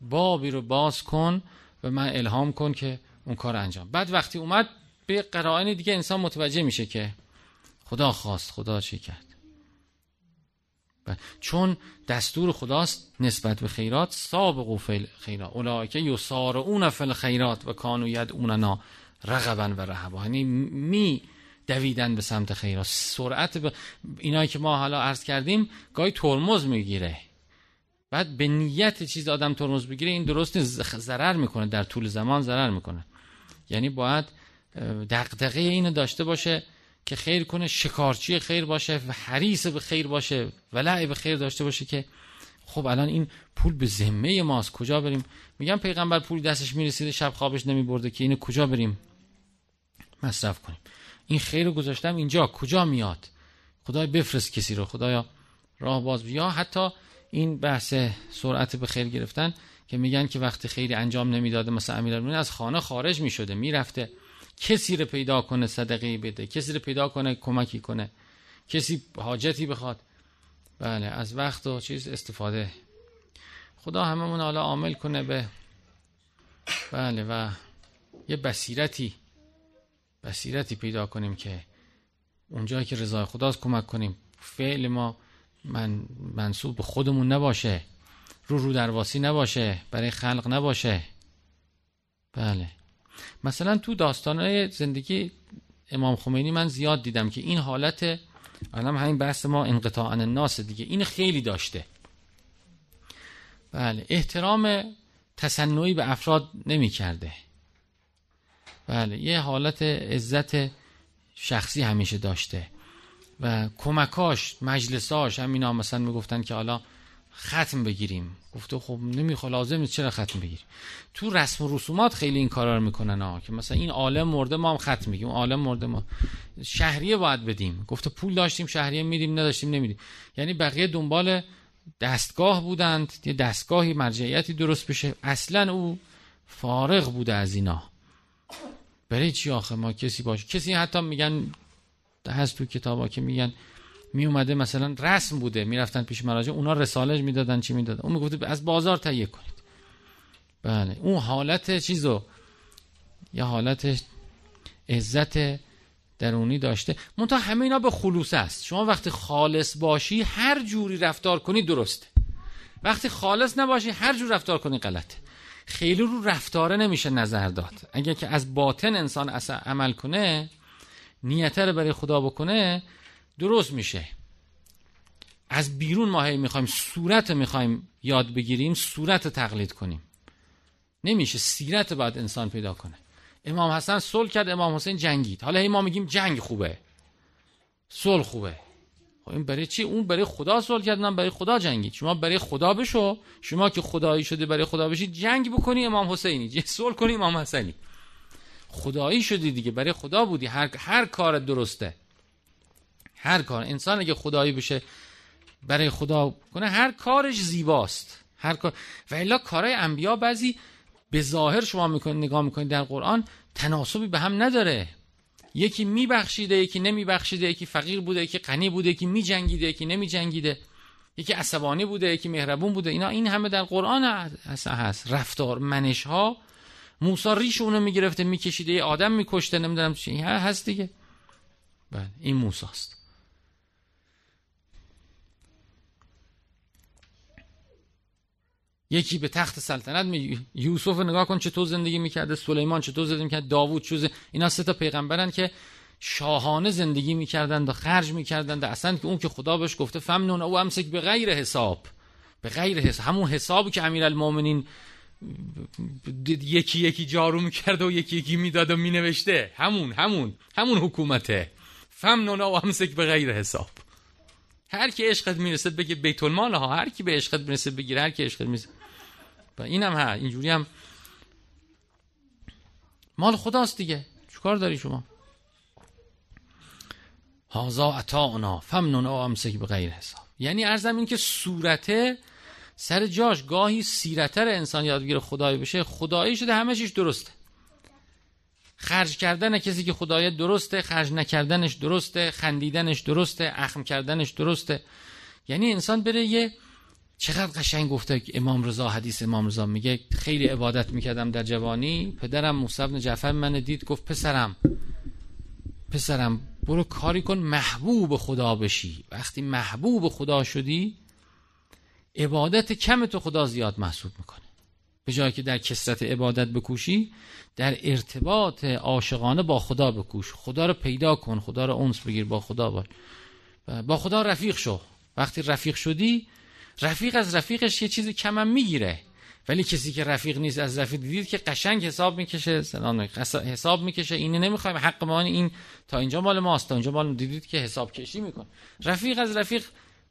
بابی 0.00 0.50
رو 0.50 0.62
باز 0.62 1.02
کن 1.02 1.42
و 1.84 1.90
من 1.90 2.08
الهام 2.08 2.52
کن 2.52 2.72
که 2.72 3.00
اون 3.24 3.36
کار 3.36 3.56
انجام. 3.56 3.90
بعد 3.90 4.12
وقتی 4.12 4.38
اومد 4.38 4.68
به 5.06 5.22
قرائن 5.22 5.74
دیگه 5.74 5.94
انسان 5.94 6.20
متوجه 6.20 6.62
میشه 6.62 6.86
که 6.86 7.10
خدا 7.84 8.12
خواست 8.12 8.50
خدا 8.50 8.80
چی 8.80 8.98
کرد. 8.98 9.24
چون 11.40 11.76
دستور 12.08 12.52
خداست 12.52 13.12
نسبت 13.20 13.60
به 13.60 13.68
خیرات 13.68 14.12
سابقو 14.12 14.76
فی 14.76 15.06
خیرات 15.20 15.56
اولئک 15.56 15.96
یسارعون 15.96 16.88
فی 16.88 17.04
الخیرات 17.04 17.68
و 17.68 17.72
کانوا 17.72 18.08
یدعوننا. 18.08 18.80
رغبا 19.24 19.74
و 19.74 19.80
رهبا 19.80 20.22
یعنی 20.22 20.44
می 20.44 21.22
دویدن 21.66 22.14
به 22.14 22.22
سمت 22.22 22.54
خیرات 22.54 22.86
سرعت 22.86 23.58
به 23.58 23.72
اینایی 24.18 24.48
که 24.48 24.58
ما 24.58 24.76
حالا 24.76 25.00
عرض 25.02 25.24
کردیم 25.24 25.70
گاهی 25.94 26.10
ترمز 26.10 26.64
می‌گیره. 26.64 27.16
بعد 28.10 28.36
به 28.36 28.48
نیت 28.48 29.02
چیز 29.02 29.28
آدم 29.28 29.54
ترمز 29.54 29.86
بگیره 29.86 30.10
این 30.10 30.24
درست 30.24 30.60
ضرر 30.98 31.36
می‌کنه. 31.36 31.66
در 31.66 31.84
طول 31.84 32.08
زمان 32.08 32.42
ضرر 32.42 32.70
می‌کنه. 32.70 33.04
یعنی 33.70 33.88
باید 33.88 34.24
دقدقه 35.10 35.60
اینو 35.60 35.90
داشته 35.90 36.24
باشه 36.24 36.62
که 37.06 37.16
خیر 37.16 37.44
کنه 37.44 37.66
شکارچی 37.66 38.38
خیر 38.38 38.64
باشه 38.64 38.98
حریص 38.98 39.66
به 39.66 39.80
خیر 39.80 40.06
باشه 40.06 40.48
و 40.72 41.06
به 41.06 41.14
خیر 41.14 41.36
داشته 41.36 41.64
باشه 41.64 41.84
که 41.84 42.04
خب 42.66 42.86
الان 42.86 43.08
این 43.08 43.26
پول 43.56 43.72
به 43.72 43.86
ذمه 43.86 44.42
ماست. 44.42 44.72
کجا 44.72 45.00
بریم؟ 45.00 45.24
میگم 45.58 45.76
پیغمبر 45.76 46.18
پول 46.18 46.42
دستش 46.42 46.76
می‌رسیده 46.76 47.12
شب 47.12 47.32
خوابش 47.34 47.66
نمیبرده 47.66 48.10
که 48.10 48.24
اینو 48.24 48.36
کجا 48.36 48.66
بریم؟ 48.66 48.98
مصرف 50.22 50.62
کنیم. 50.62 50.78
این 51.26 51.38
خیر 51.38 51.66
رو 51.66 51.72
گذاشتم 51.72 52.16
اینجا. 52.16 52.46
کجا 52.46 52.84
میاد؟ 52.84 53.28
خدای 53.84 54.06
بفرست 54.06 54.52
کسی 54.52 54.74
رو. 54.74 54.84
خدایا 54.84 55.26
راه 55.78 56.02
باز 56.02 56.28
یا 56.28 56.50
حتی 56.50 56.88
این 57.30 57.58
بحث 57.58 57.94
سرعت 58.30 58.76
به 58.76 58.86
خیر 58.86 59.08
گرفتن 59.08 59.54
که 59.88 59.96
میگن 59.96 60.26
که 60.26 60.38
وقتی 60.38 60.68
خیلی 60.68 60.94
انجام 60.94 61.34
نمی‌داده 61.34 61.70
مثلا 61.70 61.96
امیرالمومنین 61.96 62.38
از 62.38 62.50
خانه 62.50 62.80
خارج 62.80 63.20
می‌شده 63.20 63.54
می‌رفته. 63.54 64.10
کسی 64.56 64.96
رو 64.96 65.04
پیدا 65.04 65.42
کنه 65.42 65.66
صدقه 65.66 66.18
بده. 66.18 66.46
کسی 66.46 66.72
رو 66.72 66.78
پیدا 66.78 67.08
کنه 67.08 67.34
کمکی 67.34 67.80
کنه. 67.80 68.10
کسی 68.68 69.02
حاجتی 69.16 69.66
بخواد. 69.66 70.00
بله 70.78 71.06
از 71.06 71.36
وقت 71.36 71.66
و 71.66 71.80
چیز 71.80 72.08
استفاده. 72.08 72.70
خدا 73.76 74.04
هممون 74.04 74.40
حالا 74.40 74.60
عامل 74.60 74.92
کنه 74.92 75.22
به 75.22 75.48
بله 76.92 77.24
و 77.24 77.50
یه 78.28 78.36
بصیرتی 78.36 79.14
بصیرتی 80.24 80.76
پیدا 80.76 81.06
کنیم 81.06 81.36
که 81.36 81.60
اونجایی 82.48 82.84
که 82.84 82.96
رضای 82.96 83.24
خداست 83.24 83.60
کمک 83.60 83.86
کنیم. 83.86 84.16
فعل 84.38 84.88
ما 84.88 85.16
من 85.64 86.02
منصوب 86.34 86.76
به 86.76 86.82
خودمون 86.82 87.32
نباشه. 87.32 87.80
رو 88.46 88.58
رو 88.58 88.72
درواسی 88.72 89.18
نباشه. 89.18 89.80
برای 89.90 90.10
خلق 90.10 90.48
نباشه. 90.48 91.02
بله. 92.32 92.70
مثلا 93.44 93.78
تو 93.78 93.94
داستانهای 93.94 94.70
زندگی 94.70 95.32
امام 95.90 96.16
خمینی 96.16 96.50
من 96.50 96.68
زیاد 96.68 97.02
دیدم 97.02 97.30
که 97.30 97.40
این 97.40 97.58
حالت 97.58 98.18
الان 98.74 98.96
همین 98.96 99.18
بحث 99.18 99.46
ما 99.46 99.64
انقطاع 99.64 100.10
الناس 100.10 100.60
دیگه. 100.60 100.84
این 100.84 101.04
خیلی 101.04 101.40
داشته. 101.40 101.84
بله. 103.72 104.06
احترام 104.08 104.84
تصنعی 105.36 105.94
به 105.94 106.10
افراد 106.10 106.50
نمی 106.66 106.88
کرده 106.88 107.32
بله 108.90 109.18
یه 109.18 109.40
حالت 109.40 109.82
عزت 109.82 110.70
شخصی 111.34 111.82
همیشه 111.82 112.18
داشته 112.18 112.66
و 113.40 113.68
کمکاش 113.78 114.56
مجلساش 114.62 115.38
همینا 115.38 115.72
مثلا 115.72 115.98
می‌گفتن 115.98 116.42
که 116.42 116.54
حالا 116.54 116.80
ختم 117.34 117.84
بگیریم. 117.84 118.36
گفته 118.54 118.78
خب 118.78 118.98
نمی‌خواد 119.02 119.52
لازم 119.52 119.76
نیست 119.76 119.92
چرا 119.92 120.10
ختم 120.10 120.40
بگیریم؟ 120.40 120.66
تو 121.14 121.30
رسم 121.30 121.64
و 121.64 121.76
رسومات 121.76 122.14
خیلی 122.14 122.38
این 122.38 122.48
کارا 122.48 122.76
رو 122.76 122.82
می‌کنن 122.82 123.22
ها 123.22 123.40
که 123.40 123.52
مثلا 123.52 123.76
این 123.76 123.90
عالم 123.90 124.28
مرده 124.28 124.56
ما 124.56 124.70
هم 124.70 124.76
ختم 124.76 125.10
میگیم 125.10 125.28
عالم 125.28 125.60
مرده 125.60 125.86
ما. 125.86 126.04
شهریه 126.62 127.16
باید 127.16 127.44
بدیم. 127.44 127.84
گفته 127.88 128.10
پول 128.10 128.34
داشتیم 128.34 128.66
شهریه 128.66 129.02
میدیم 129.02 129.32
نداشتیم 129.32 129.70
نمیدیم. 129.70 129.96
یعنی 130.36 130.54
بقیه 130.54 130.86
دنبال 130.86 131.42
دستگاه 132.00 132.62
بودند. 132.62 133.12
یه 133.24 133.32
دستگاهی 133.32 133.92
مرجعیتی 133.92 134.54
درست 134.54 134.86
بشه. 134.86 135.14
اصلا 135.22 135.72
او 135.72 135.98
فارغ 136.46 137.12
بوده 137.12 137.34
از 137.34 137.54
اینا. 137.54 137.89
برای 139.10 139.32
چی 139.32 139.50
آخه 139.50 139.74
ما 139.74 139.92
کسی 139.92 140.22
باشه 140.22 140.46
کسی 140.46 140.72
حتی 140.72 141.00
میگن 141.00 141.52
هست 142.28 142.58
تو 142.58 142.64
کتابا 142.64 143.08
که 143.08 143.20
میگن 143.20 143.52
می 144.14 144.26
اومده 144.26 144.54
مثلا 144.54 144.94
رسم 144.98 145.38
بوده 145.38 145.64
می‌رفتن 145.64 146.02
پیش 146.02 146.24
مراجع 146.24 146.52
اونا 146.52 146.72
رساله 146.72 147.22
می‌دادن 147.22 147.60
چی 147.60 147.74
می‌دادن؟ 147.74 148.00
اون 148.00 148.12
می‌گفت 148.12 148.42
از 148.42 148.64
بازار 148.64 148.96
تهیه 148.96 149.26
کنید. 149.26 149.54
بله 150.62 150.96
اون 151.02 151.18
حالت 151.18 151.78
چیزو 151.78 152.22
یا 153.32 153.46
حالت 153.46 154.02
عزت 154.88 155.60
درونی 156.18 156.58
داشته. 156.58 156.96
منتها 157.18 157.38
همه 157.38 157.64
اینا 157.64 157.78
به 157.78 157.90
خلوص 157.90 158.34
است. 158.34 158.64
شما 158.64 158.84
وقتی 158.84 159.10
خالص 159.10 159.76
باشی 159.78 160.22
هر 160.22 160.64
جوری 160.64 160.96
رفتار 160.96 161.38
کنی 161.38 161.62
درسته. 161.62 162.06
وقتی 162.82 163.08
خالص 163.08 163.58
نباشی 163.58 163.90
هر 163.90 164.18
جور 164.18 164.34
رفتار 164.34 164.58
کنی 164.58 164.78
غلطه. 164.78 165.16
خیلی 165.70 166.02
رو 166.02 166.22
رفتاره 166.24 166.76
نمیشه 166.76 167.10
نظر 167.10 167.48
داد. 167.48 167.74
اگر 167.92 168.14
که 168.14 168.26
از 168.26 168.54
باطن 168.54 168.96
انسان 168.96 169.28
اصلا 169.28 169.56
عمل 169.56 169.92
کنه 169.92 170.50
نیته 171.22 171.64
رو 171.64 171.72
برای 171.72 171.92
خدا 171.92 172.20
بکنه 172.20 172.82
درست 173.38 173.72
میشه. 173.72 174.08
از 175.50 175.78
بیرون 175.78 176.08
ما 176.08 176.22
هی 176.22 176.36
می‌خوایم 176.36 176.66
صورت 176.66 177.30
می‌خوایم 177.30 177.88
یاد 178.02 178.34
بگیریم 178.34 178.74
صورت 178.74 179.28
تقلید 179.28 179.72
کنیم. 179.72 180.02
نمیشه 181.04 181.38
سیرت 181.38 181.92
باید 181.92 182.18
انسان 182.18 182.50
پیدا 182.50 182.74
کنه. 182.74 182.94
امام 183.44 183.70
حسن 183.70 183.98
صلح 183.98 184.28
کرد 184.30 184.48
امام 184.48 184.74
حسین 184.74 184.96
جنگید. 184.96 185.42
حالا 185.42 185.60
هی 185.60 185.68
ما 185.68 185.80
میگیم 185.80 186.06
جنگ 186.06 186.38
خوبه. 186.38 186.78
صلح 187.88 188.22
خوبه. 188.22 188.56
خب 189.24 189.30
این 189.30 189.44
برای 189.44 189.66
چی؟ 189.66 189.82
اون 189.82 190.06
برای 190.06 190.24
خدا 190.24 190.60
صلح 190.60 190.84
کرد 190.84 190.98
من 190.98 191.16
برای 191.16 191.30
خدا 191.30 191.58
جنگید 191.58 191.92
شما 191.92 192.14
برای 192.14 192.38
خدا 192.38 192.74
بشو. 192.74 193.18
شما 193.40 193.70
که 193.70 193.82
خدایی 193.82 194.24
شده 194.24 194.46
برای 194.46 194.64
خدا 194.64 194.88
بشی 194.88 195.06
جنگ 195.06 195.52
بکنی 195.52 195.86
امام 195.86 196.12
حسینی. 196.12 196.60
صلح 196.66 196.94
کنی 196.94 197.14
امام 197.14 197.36
حسینی. 197.36 197.74
خدایی 198.68 199.22
شدی 199.22 199.52
دیگه 199.52 199.70
برای 199.70 199.92
خدا 199.92 200.24
بودی. 200.24 200.46
هر 200.46 200.76
هر 200.76 201.06
کار 201.06 201.38
درسته. 201.38 201.94
هر 203.16 203.42
کار. 203.42 203.62
انسان 203.62 204.00
اگه 204.00 204.14
خدایی 204.14 204.52
بشه 204.52 204.82
برای 205.62 205.90
خدا 205.90 206.34
کنه 206.54 206.68
هر 206.68 206.92
کارش 206.92 207.36
زیباست. 207.40 208.20
هر 208.36 208.54
کار 208.54 208.72
و 209.10 209.14
الا 209.14 209.38
کارهای 209.38 209.74
انبیا 209.74 210.16
بعضی 210.16 210.56
به 211.10 211.22
ظاهر 211.22 211.64
شما 211.64 211.88
می‌کنید 211.88 212.16
نگاه 212.16 212.42
می‌کنید 212.42 212.68
در 212.68 212.82
قرآن 212.82 213.24
تناسبی 213.54 214.06
به 214.06 214.18
هم 214.18 214.42
نداره. 214.42 214.88
یکی 215.54 215.84
میبخشیده 215.84 216.56
یکی 216.56 216.80
نمیبخشیده 216.80 217.50
یکی 217.50 217.66
فقیر 217.66 218.00
بوده 218.00 218.22
یکی 218.22 218.38
غنی 218.38 218.70
بوده 218.70 218.90
یکی 218.90 219.06
میجنگیده 219.06 219.66
یکی 219.66 219.86
نمیجنگیده. 219.86 220.58
یکی 221.16 221.32
عصبانی 221.32 221.84
بوده 221.84 222.12
یکی 222.12 222.28
مهربون 222.28 222.72
بوده. 222.72 222.90
اینا 222.90 223.08
این 223.08 223.26
همه 223.26 223.48
در 223.48 223.62
قرآن 223.62 224.04
هست 224.66 225.12
رفتار 225.12 225.58
منش 225.58 226.06
ها 226.06 226.36
موسی 227.00 227.34
ریش 227.34 227.60
اونو 227.60 227.80
می‌گرفته 227.80 228.24
میکشیده 228.24 228.72
یه 228.72 228.82
آدم 228.82 229.12
میکشته 229.12 229.58
نمی‌دونم 229.58 229.94
چی. 229.94 230.16
هست 230.16 230.64
دیگه. 230.64 230.90
بله 231.92 232.06
این 232.20 232.36
موسی 232.36 232.66
است 232.66 232.99
یکی 238.90 239.18
به 239.18 239.28
تخت 239.28 239.60
سلطنت 239.60 240.06
می 240.06 240.38
یوسف 240.54 240.98
نگاه 241.00 241.26
کن 241.26 241.38
چطور 241.38 241.66
زندگی 241.66 241.98
می‌کرده 241.98 242.34
سلیمان 242.34 242.80
چطور 242.80 243.06
زندگی 243.06 243.24
می‌کرد 243.24 243.48
داوود 243.48 243.82
چوز 243.82 244.08
اینا 244.32 244.48
سه 244.48 244.62
تا 244.62 244.72
پیغمبرن 244.72 245.30
که 245.30 245.50
شاهانه 246.00 246.70
زندگی 246.70 247.14
می‌کردند 247.14 247.68
و 247.68 247.72
خرج 247.72 248.12
می‌کردند. 248.12 248.64
اصلا 248.64 248.96
که 248.96 249.06
اون 249.06 249.18
که 249.18 249.28
خدا 249.28 249.56
بهش 249.56 249.76
گفته 249.78 249.98
فمنون 249.98 250.42
او 250.42 250.58
امسک 250.58 250.86
به 250.86 251.00
غیر 251.00 251.34
حساب. 251.34 251.86
به 252.42 252.48
غیر 252.48 252.80
حساب. 252.80 253.06
همون 253.06 253.28
حسابی 253.28 253.70
که 253.70 253.82
امیرالمومنین 253.82 254.66
یکی 256.26 256.78
یکی 256.78 257.06
جارو 257.06 257.40
می‌کرد 257.40 257.82
و 257.82 257.90
یکی 257.90 258.16
یکی 258.16 258.36
می‌داد 258.36 258.70
و 258.70 258.76
مینوشته. 258.76 259.50
همون 259.56 259.92
همون 259.92 260.34
همون 260.56 260.78
حکومته. 260.78 261.50
فمنونا 261.90 262.52
و 262.52 262.58
همسک 262.58 262.90
به 262.90 263.06
غیر 263.06 263.32
حساب. 263.32 263.70
هر 264.68 264.90
کی 264.90 265.06
عشقت 265.06 265.36
می‌رسه 265.36 265.70
بگه 265.70 265.94
بیت 265.94 266.22
المال 266.22 266.54
ها 266.54 266.76
هر 266.76 266.88
کی 266.88 267.02
به 267.02 267.12
عشقت 267.12 267.40
می‌رسه 267.40 267.70
بگیر 267.70 267.98
هر 267.98 268.10
کی 268.10 268.24
عشقت 268.24 268.46
می‌رسه 268.46 268.68
اینم 269.62 269.92
ها 269.92 270.12
اینجوری 270.12 270.50
هم. 270.50 270.66
مال 273.18 273.36
خداست 273.36 273.76
دیگه. 273.76 274.06
چیکار 274.32 274.56
داری 274.56 274.78
شما؟ 274.78 275.04
هازا 277.50 277.92
عطانا 277.92 278.60
فمنونا 278.60 279.18
و 279.18 279.24
همسک 279.24 279.58
به 279.58 279.66
غیر 279.66 279.90
حساب. 279.90 280.22
یعنی 280.38 280.64
ارزم 280.64 280.96
این 280.96 281.06
که 281.06 281.16
صورته 281.16 282.18
سر 282.76 283.06
جاش 283.06 283.46
گاهی 283.46 283.82
سیرتر 283.82 284.48
انسان 284.48 284.84
یادگیر 284.84 285.18
خدایی 285.18 285.58
بشه. 285.58 285.84
خدایی 285.84 286.36
شده 286.36 286.54
همشش 286.54 286.90
درسته. 286.90 287.30
خرج 288.76 289.16
کردن 289.16 289.58
کسی 289.58 289.84
که 289.84 289.92
خدای 289.92 290.30
درسته 290.30 290.82
خرج 290.82 291.12
نکردنش 291.12 291.74
درسته 291.74 292.30
خندیدنش 292.30 293.00
درسته 293.00 293.52
اخم 293.54 293.84
کردنش 293.84 294.30
درسته. 294.30 294.82
یعنی 295.48 295.72
انسان 295.72 296.02
بره 296.02 296.24
یه 296.24 296.52
چقدر 297.22 297.60
قشنگ 297.60 297.90
گفته 297.90 298.22
امام 298.34 298.64
رضا 298.64 298.88
حدیث 298.88 299.22
امام 299.22 299.46
رضا 299.46 299.66
میگه. 299.66 300.00
خیلی 300.12 300.46
عبادت 300.46 300.90
می‌کردم 300.90 301.30
در 301.30 301.42
جوانی. 301.42 302.16
پدرم 302.20 302.56
موسی 302.56 302.86
بن 302.86 302.98
جعفر 302.98 303.32
من 303.32 303.60
دید 303.60 303.84
گفت 303.84 304.04
پسرم 304.04 304.56
پسرم 305.92 306.40
برو 306.62 306.84
کاری 306.84 307.22
کن 307.22 307.38
محبوب 307.38 308.16
خدا 308.16 308.54
بشی. 308.54 309.04
وقتی 309.12 309.42
محبوب 309.42 310.08
خدا 310.08 310.44
شدی 310.44 310.94
عبادت 312.16 312.72
کم 312.72 313.06
تو 313.06 313.20
خدا 313.20 313.46
زیاد 313.46 313.80
محسوب 313.80 314.12
می‌کنه. 314.18 314.46
به 315.04 315.12
جایی 315.12 315.32
که 315.32 315.42
در 315.42 315.58
کسرت 315.58 316.02
عبادت 316.02 316.48
بکوشی 316.48 317.12
در 317.56 317.76
ارتباط 317.82 318.64
عاشقانه 318.64 319.42
با 319.42 319.58
خدا 319.58 319.90
بکوش. 319.90 320.32
خدا 320.32 320.66
رو 320.66 320.74
پیدا 320.74 321.16
کن 321.16 321.40
خدا 321.40 321.66
رو 321.66 321.74
اونس 321.74 322.00
بگیر 322.00 322.24
با 322.24 322.40
خدا 322.40 322.70
باش. 322.70 322.86
با 323.86 323.96
خدا 323.96 324.22
رفیق 324.22 324.56
شو. 324.56 324.80
وقتی 325.16 325.42
رفیق 325.42 325.74
شدی 325.74 326.26
رفیق 326.82 327.16
از 327.16 327.34
رفیقش 327.34 327.82
یه 327.82 327.88
چیزی 327.88 328.12
کمم 328.12 328.48
می‌گیره. 328.48 329.00
ولی 329.48 329.64
کسی 329.64 329.92
که 329.92 330.04
رفیق 330.04 330.38
نیست 330.38 330.58
از 330.58 330.78
رفیق 330.78 331.00
دیدید 331.00 331.28
که 331.28 331.38
قشنگ 331.38 331.84
حساب 331.84 332.16
می‌کشه 332.16 332.62
سلام 332.62 333.00
حساب 333.44 333.82
می‌کشه 333.82 334.14
اینه 334.14 334.38
نمی‌خوایم 334.38 334.76
حق 334.76 335.04
ما 335.04 335.20
این 335.20 335.50
تا 335.88 335.98
اینجا 335.98 336.20
مال 336.20 336.38
ماست 336.38 336.68
تا 336.68 336.74
اینجا 336.74 336.90
مال 336.90 337.14
دیدید 337.14 337.46
که 337.46 337.58
حساب 337.58 337.92
کشی 337.92 338.20
میکن 338.20 338.46
رفیق 338.84 339.18
از 339.18 339.36
رفیق 339.36 339.64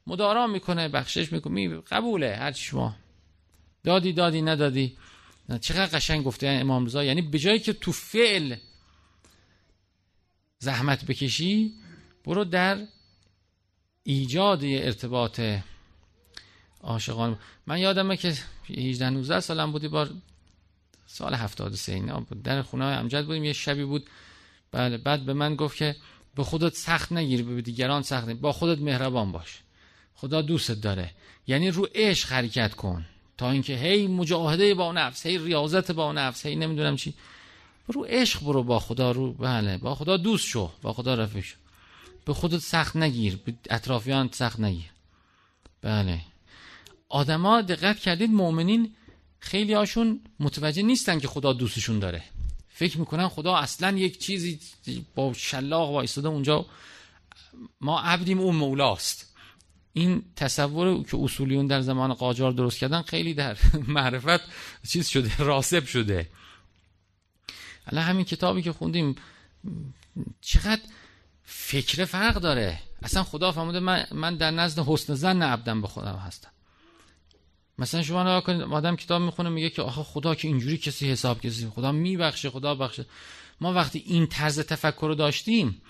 مدارا 0.06 0.46
می‌کنه 0.46 0.88
بخشش 0.88 1.32
می‌کنه 1.32 1.80
قبوله 1.80 2.36
هر 2.36 2.52
شما. 2.52 2.96
دادی 3.84 4.12
دادی 4.12 4.42
ندادی. 4.42 4.96
چقدر 5.60 5.98
قشنگ 5.98 6.24
گفته 6.24 6.46
امام 6.46 6.86
رضا. 6.86 7.04
یعنی 7.04 7.22
به 7.22 7.38
جایی 7.38 7.58
که 7.58 7.72
تو 7.72 7.92
فعل 7.92 8.56
زحمت 10.58 11.04
بکشی 11.04 11.74
برو 12.24 12.44
در 12.44 12.86
ایجاد 14.02 14.64
ارتباط 14.64 15.40
عاشقان 16.82 17.38
من 17.66 17.78
یادمه 17.78 18.16
که 18.16 18.34
18 18.68 19.10
19 19.10 19.40
سالم 19.40 19.72
بودی 19.72 19.88
بار 19.88 20.10
سال 21.06 21.34
73 21.34 21.92
اینا 21.92 22.20
بود. 22.20 22.42
در 22.42 22.62
خونه 22.62 22.84
های 22.84 22.94
امجد 22.94 23.26
بودیم 23.26 23.44
یه 23.44 23.52
شبی 23.52 23.84
بود. 23.84 24.06
بله 24.72 24.98
بعد 24.98 25.24
به 25.24 25.32
من 25.32 25.56
گفت 25.56 25.76
که 25.76 25.96
به 26.34 26.44
خودت 26.44 26.74
سخت 26.74 27.12
نگیر 27.12 27.42
به 27.42 27.62
دیگران 27.62 28.02
سخت 28.02 28.24
نگیر. 28.24 28.40
با 28.40 28.52
خودت 28.52 28.80
مهربان 28.80 29.32
باش. 29.32 29.60
خدا 30.14 30.42
دوستت 30.42 30.80
داره. 30.80 31.10
یعنی 31.46 31.70
رو 31.70 31.88
عشق 31.94 32.32
حرکت 32.32 32.74
کن. 32.74 33.04
تا 33.38 33.50
اینکه 33.50 33.76
هی 33.76 34.06
مجاهده 34.06 34.74
با 34.74 34.92
نفس 34.92 35.26
هی 35.26 35.38
ریاضت 35.38 35.90
با 35.90 36.12
نفس 36.12 36.46
هی 36.46 36.56
نمی‌دونم 36.56 36.96
چی. 36.96 37.14
رو 37.86 38.04
عشق 38.04 38.40
برو 38.40 38.62
با 38.62 38.78
خدا 38.78 39.10
رو 39.10 39.32
بله 39.32 39.78
با 39.78 39.94
خدا 39.94 40.16
دوست 40.16 40.46
شو 40.46 40.72
با 40.82 40.92
خدا 40.92 41.14
رفیق 41.14 41.44
شو. 41.44 41.56
به 42.24 42.34
خودت 42.34 42.58
سخت 42.58 42.96
نگیر 42.96 43.36
به 43.44 43.54
اطرافیان 43.70 44.28
سخت 44.32 44.60
نگیر. 44.60 44.90
بله. 45.82 46.20
آدما 47.10 47.62
دقت 47.62 47.98
کردید 47.98 48.30
مؤمنین 48.30 48.94
خیلی 49.38 49.72
هاشون 49.72 50.20
متوجه 50.40 50.82
نیستن 50.82 51.18
که 51.18 51.28
خدا 51.28 51.52
دوستشون 51.52 51.98
داره. 51.98 52.22
فکر 52.68 52.98
می‌کنن 52.98 53.28
خدا 53.28 53.56
اصلا 53.56 53.96
یک 53.96 54.18
چیزی 54.18 54.60
با 55.14 55.32
شلاق 55.32 55.90
وایستاده 55.90 56.28
اونجا. 56.28 56.66
ما 57.80 58.00
عبدیم 58.00 58.40
اون 58.40 58.56
مولاست. 58.56 59.36
این 59.92 60.22
تصور 60.36 61.02
که 61.02 61.16
اصولیون 61.16 61.66
در 61.66 61.80
زمان 61.80 62.14
قاجار 62.14 62.52
درست 62.52 62.78
کردن 62.78 63.02
خیلی 63.02 63.34
در 63.34 63.56
معرفت 63.96 64.40
چیز 64.88 65.08
شده 65.08 65.36
راسب 65.36 65.86
شده. 65.86 66.28
الان 67.86 68.04
همین 68.04 68.24
کتابی 68.24 68.62
که 68.62 68.72
خوندیم 68.72 69.16
چقدر 70.40 70.82
فکر 71.44 72.04
فرق 72.04 72.34
داره؟ 72.34 72.78
اصلا 73.02 73.24
خدا 73.24 73.52
فرموده 73.52 73.80
من, 73.80 74.06
من 74.12 74.36
در 74.36 74.50
نزد 74.50 74.78
حسن 74.78 75.14
زن 75.14 75.42
عبدم 75.42 75.82
به 75.82 75.88
خودم 75.88 76.16
هستم. 76.16 76.50
مثلا 77.80 78.02
شما 78.02 78.22
نگاه 78.22 78.44
کنید 78.44 78.62
آدم 78.62 78.96
کتاب 78.96 79.22
می‌خونه 79.22 79.48
میگه 79.48 79.70
که 79.70 79.82
آخه 79.82 80.02
خدا 80.02 80.34
که 80.34 80.48
اینجوری 80.48 80.78
کسی 80.78 81.10
حساب 81.10 81.40
کسی 81.40 81.68
خدا 81.68 81.92
میبخشه 81.92 82.50
خدا 82.50 82.74
بخشه. 82.74 83.06
ما 83.60 83.72
وقتی 83.72 84.02
این 84.06 84.26
طرز 84.26 84.60
تفکر 84.60 85.06
رو 85.06 85.14
داشتیم 85.14 85.82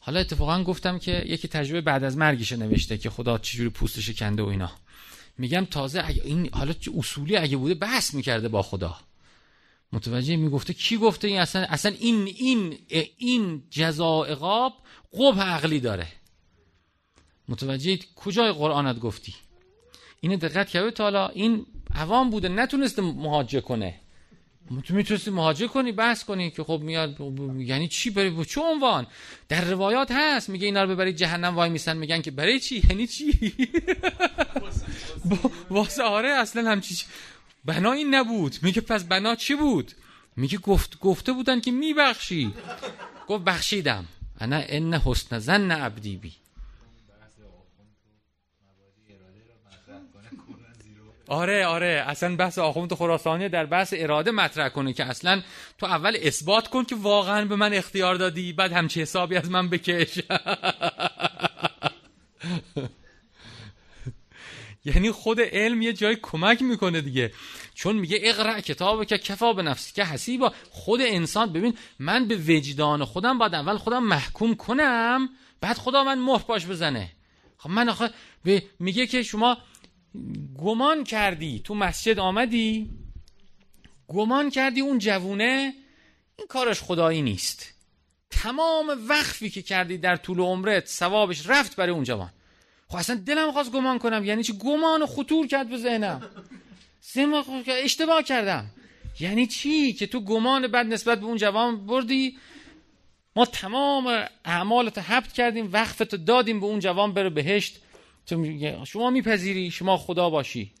حالا 0.00 0.20
اتفاقا 0.20 0.62
گفتم 0.62 0.98
که 0.98 1.24
یکی 1.26 1.48
تجربه 1.48 1.80
بعد 1.80 2.04
از 2.04 2.16
مرگش 2.16 2.52
نوشته 2.52 2.98
که 2.98 3.10
خدا 3.10 3.38
چجوری 3.38 3.68
پوستش 3.68 4.10
کنده 4.10 4.42
و 4.42 4.46
اینا. 4.46 4.70
میگم 5.38 5.64
تازه 5.64 6.02
اگه 6.04 6.22
این 6.24 6.50
حالا 6.52 6.74
اصولی 6.98 7.36
اگه 7.36 7.56
بوده 7.56 7.74
بحث 7.74 8.14
می‌کرده 8.14 8.48
با 8.48 8.62
خدا. 8.62 8.96
متوجه 9.92 10.36
می‌گفته 10.36 10.72
کی 10.74 10.96
گفته 10.96 11.28
این؟ 11.28 11.40
اصلا 11.40 11.62
اصلا 11.62 11.92
این 12.00 12.26
این 12.26 12.78
این 13.18 13.62
جزا 13.70 14.24
عقاب 14.24 14.72
قبح 15.18 15.40
عقلی 15.40 15.80
داره. 15.80 16.06
متوجه 17.48 17.98
کجای 18.16 18.52
قرآنت 18.52 18.98
گفتی؟ 18.98 19.34
اینو 20.20 20.36
دقت 20.36 20.68
کرده 20.68 20.90
تا 20.90 21.04
حالا 21.04 21.28
این 21.28 21.66
عوام 21.94 22.30
بوده 22.30 22.48
نتونسته 22.48 23.02
مهاجه 23.02 23.60
کنه. 23.60 23.94
تو 24.84 24.94
می‌تونستی 24.94 25.30
مهاجه 25.30 25.66
کنی 25.66 25.92
بحث 25.92 26.24
کنی 26.24 26.50
که 26.50 26.64
خب 26.64 26.80
میاد 26.82 27.20
یعنی 27.58 27.88
چی؟ 27.88 28.10
برای 28.10 28.44
چه 28.44 28.60
عنوان؟ 28.60 29.06
در 29.48 29.64
روایات 29.64 30.08
هست 30.10 30.48
میگه 30.48 30.66
اینا 30.66 30.82
رو 30.82 30.90
ببرید 30.90 31.16
جهنم 31.16 31.54
وای 31.54 31.70
میسن 31.70 31.96
میگن 31.96 32.22
که 32.22 32.30
برای 32.30 32.60
چی؟ 32.60 32.82
یعنی 32.90 33.06
چی؟ 33.06 33.40
واسه 35.70 36.02
آره 36.02 36.28
اصلا 36.28 36.70
همچی 36.70 37.04
بنا 37.64 37.92
این 37.92 38.14
نبود. 38.14 38.56
میگه 38.62 38.80
پس 38.80 39.04
بنا 39.04 39.34
چی 39.34 39.54
بود؟ 39.54 39.92
میگه 40.36 40.58
گفت 40.58 40.98
گفته 40.98 41.32
بودن 41.32 41.60
که 41.60 41.70
میبخشی. 41.70 42.52
گفت 43.28 43.44
بخشیدم. 43.44 44.04
انا 44.40 44.62
ان 44.68 44.94
حسن 44.94 45.38
زن 45.38 45.70
عبدی 45.70 46.16
بی. 46.16 46.32
آره 51.28 51.66
آره. 51.66 52.04
اصلا 52.06 52.36
بحث 52.36 52.58
آخوند 52.58 52.94
خراسانی 52.94 53.48
در 53.48 53.66
بحث 53.66 53.94
اراده 53.96 54.30
مطرح 54.30 54.68
کنه 54.68 54.92
که 54.92 55.04
اصلا 55.04 55.42
تو 55.78 55.86
اول 55.86 56.16
اثبات 56.22 56.68
کن 56.68 56.84
که 56.84 56.94
واقعا 56.94 57.44
به 57.44 57.56
من 57.56 57.74
اختیار 57.74 58.14
دادی 58.14 58.52
بعد 58.52 58.72
همچی 58.72 59.02
حسابی 59.02 59.36
از 59.36 59.50
من 59.50 59.68
بکش. 59.68 60.18
یعنی 64.84 65.10
خود 65.10 65.40
علم 65.40 65.82
یه 65.82 65.92
جای 65.92 66.16
کمک 66.22 66.62
می‌کنه 66.62 67.00
دیگه. 67.00 67.32
چون 67.74 67.96
میگه 67.96 68.18
اقرا 68.22 68.60
کتاب 68.60 69.04
که 69.04 69.18
کفا 69.18 69.52
به 69.52 69.62
نفسی 69.62 69.92
که 69.92 70.04
حسیبا 70.04 70.52
خود 70.70 71.00
انسان 71.00 71.52
ببین 71.52 71.74
من 71.98 72.28
به 72.28 72.36
وجدان 72.36 73.04
خودم 73.04 73.38
باید 73.38 73.54
اول 73.54 73.76
خودم 73.76 74.04
محکوم 74.04 74.54
کنم 74.54 75.28
بعد 75.60 75.78
خدا 75.78 76.04
من 76.04 76.18
مهر 76.18 76.44
باش 76.48 76.66
بزنه. 76.66 77.10
خب 77.58 77.70
من 77.70 77.88
آخه 77.88 78.10
میگه 78.78 79.06
که 79.06 79.22
شما 79.22 79.58
گمان 80.58 81.04
کردی؟ 81.04 81.60
تو 81.64 81.74
مسجد 81.74 82.18
آمدی؟ 82.18 82.90
گمان 84.08 84.50
کردی 84.50 84.80
اون 84.80 84.98
جوونه؟ 84.98 85.74
این 86.38 86.46
کارش 86.46 86.82
خدایی 86.82 87.22
نیست. 87.22 87.74
تمام 88.30 88.98
وقفی 89.08 89.50
که 89.50 89.62
کردی 89.62 89.98
در 89.98 90.16
طول 90.16 90.40
عمرت 90.40 90.86
ثوابش 90.86 91.46
رفت 91.46 91.76
برای 91.76 91.92
اون 91.92 92.04
جوان. 92.04 92.30
خب 92.88 92.96
اصلا 92.96 93.16
دلم 93.16 93.52
خواست 93.52 93.72
گمان 93.72 93.98
کنم. 93.98 94.24
یعنی 94.24 94.42
چی؟ 94.42 94.52
گمان 94.52 95.06
خطور 95.06 95.46
کرد 95.46 95.68
به 95.68 95.78
ذهنم. 95.78 96.22
اشتباه 97.66 98.22
کردم. 98.22 98.70
یعنی 99.20 99.46
چی؟ 99.46 99.92
که 99.92 100.06
تو 100.06 100.20
گمان 100.20 100.66
بد 100.66 100.86
نسبت 100.86 101.20
به 101.20 101.26
اون 101.26 101.36
جوان 101.36 101.86
بردی؟ 101.86 102.38
ما 103.36 103.46
تمام 103.46 104.24
اعمالت 104.44 104.98
حبت 104.98 105.32
کردیم 105.32 105.70
وقفت 105.72 106.14
دادیم 106.14 106.60
به 106.60 106.66
اون 106.66 106.80
جوان 106.80 107.12
بره 107.12 107.30
بهشت. 107.30 107.80
شما 108.84 109.10
میپذیری 109.10 109.70
شما 109.70 109.96
خدا 109.96 110.30
باشی. 110.30 110.72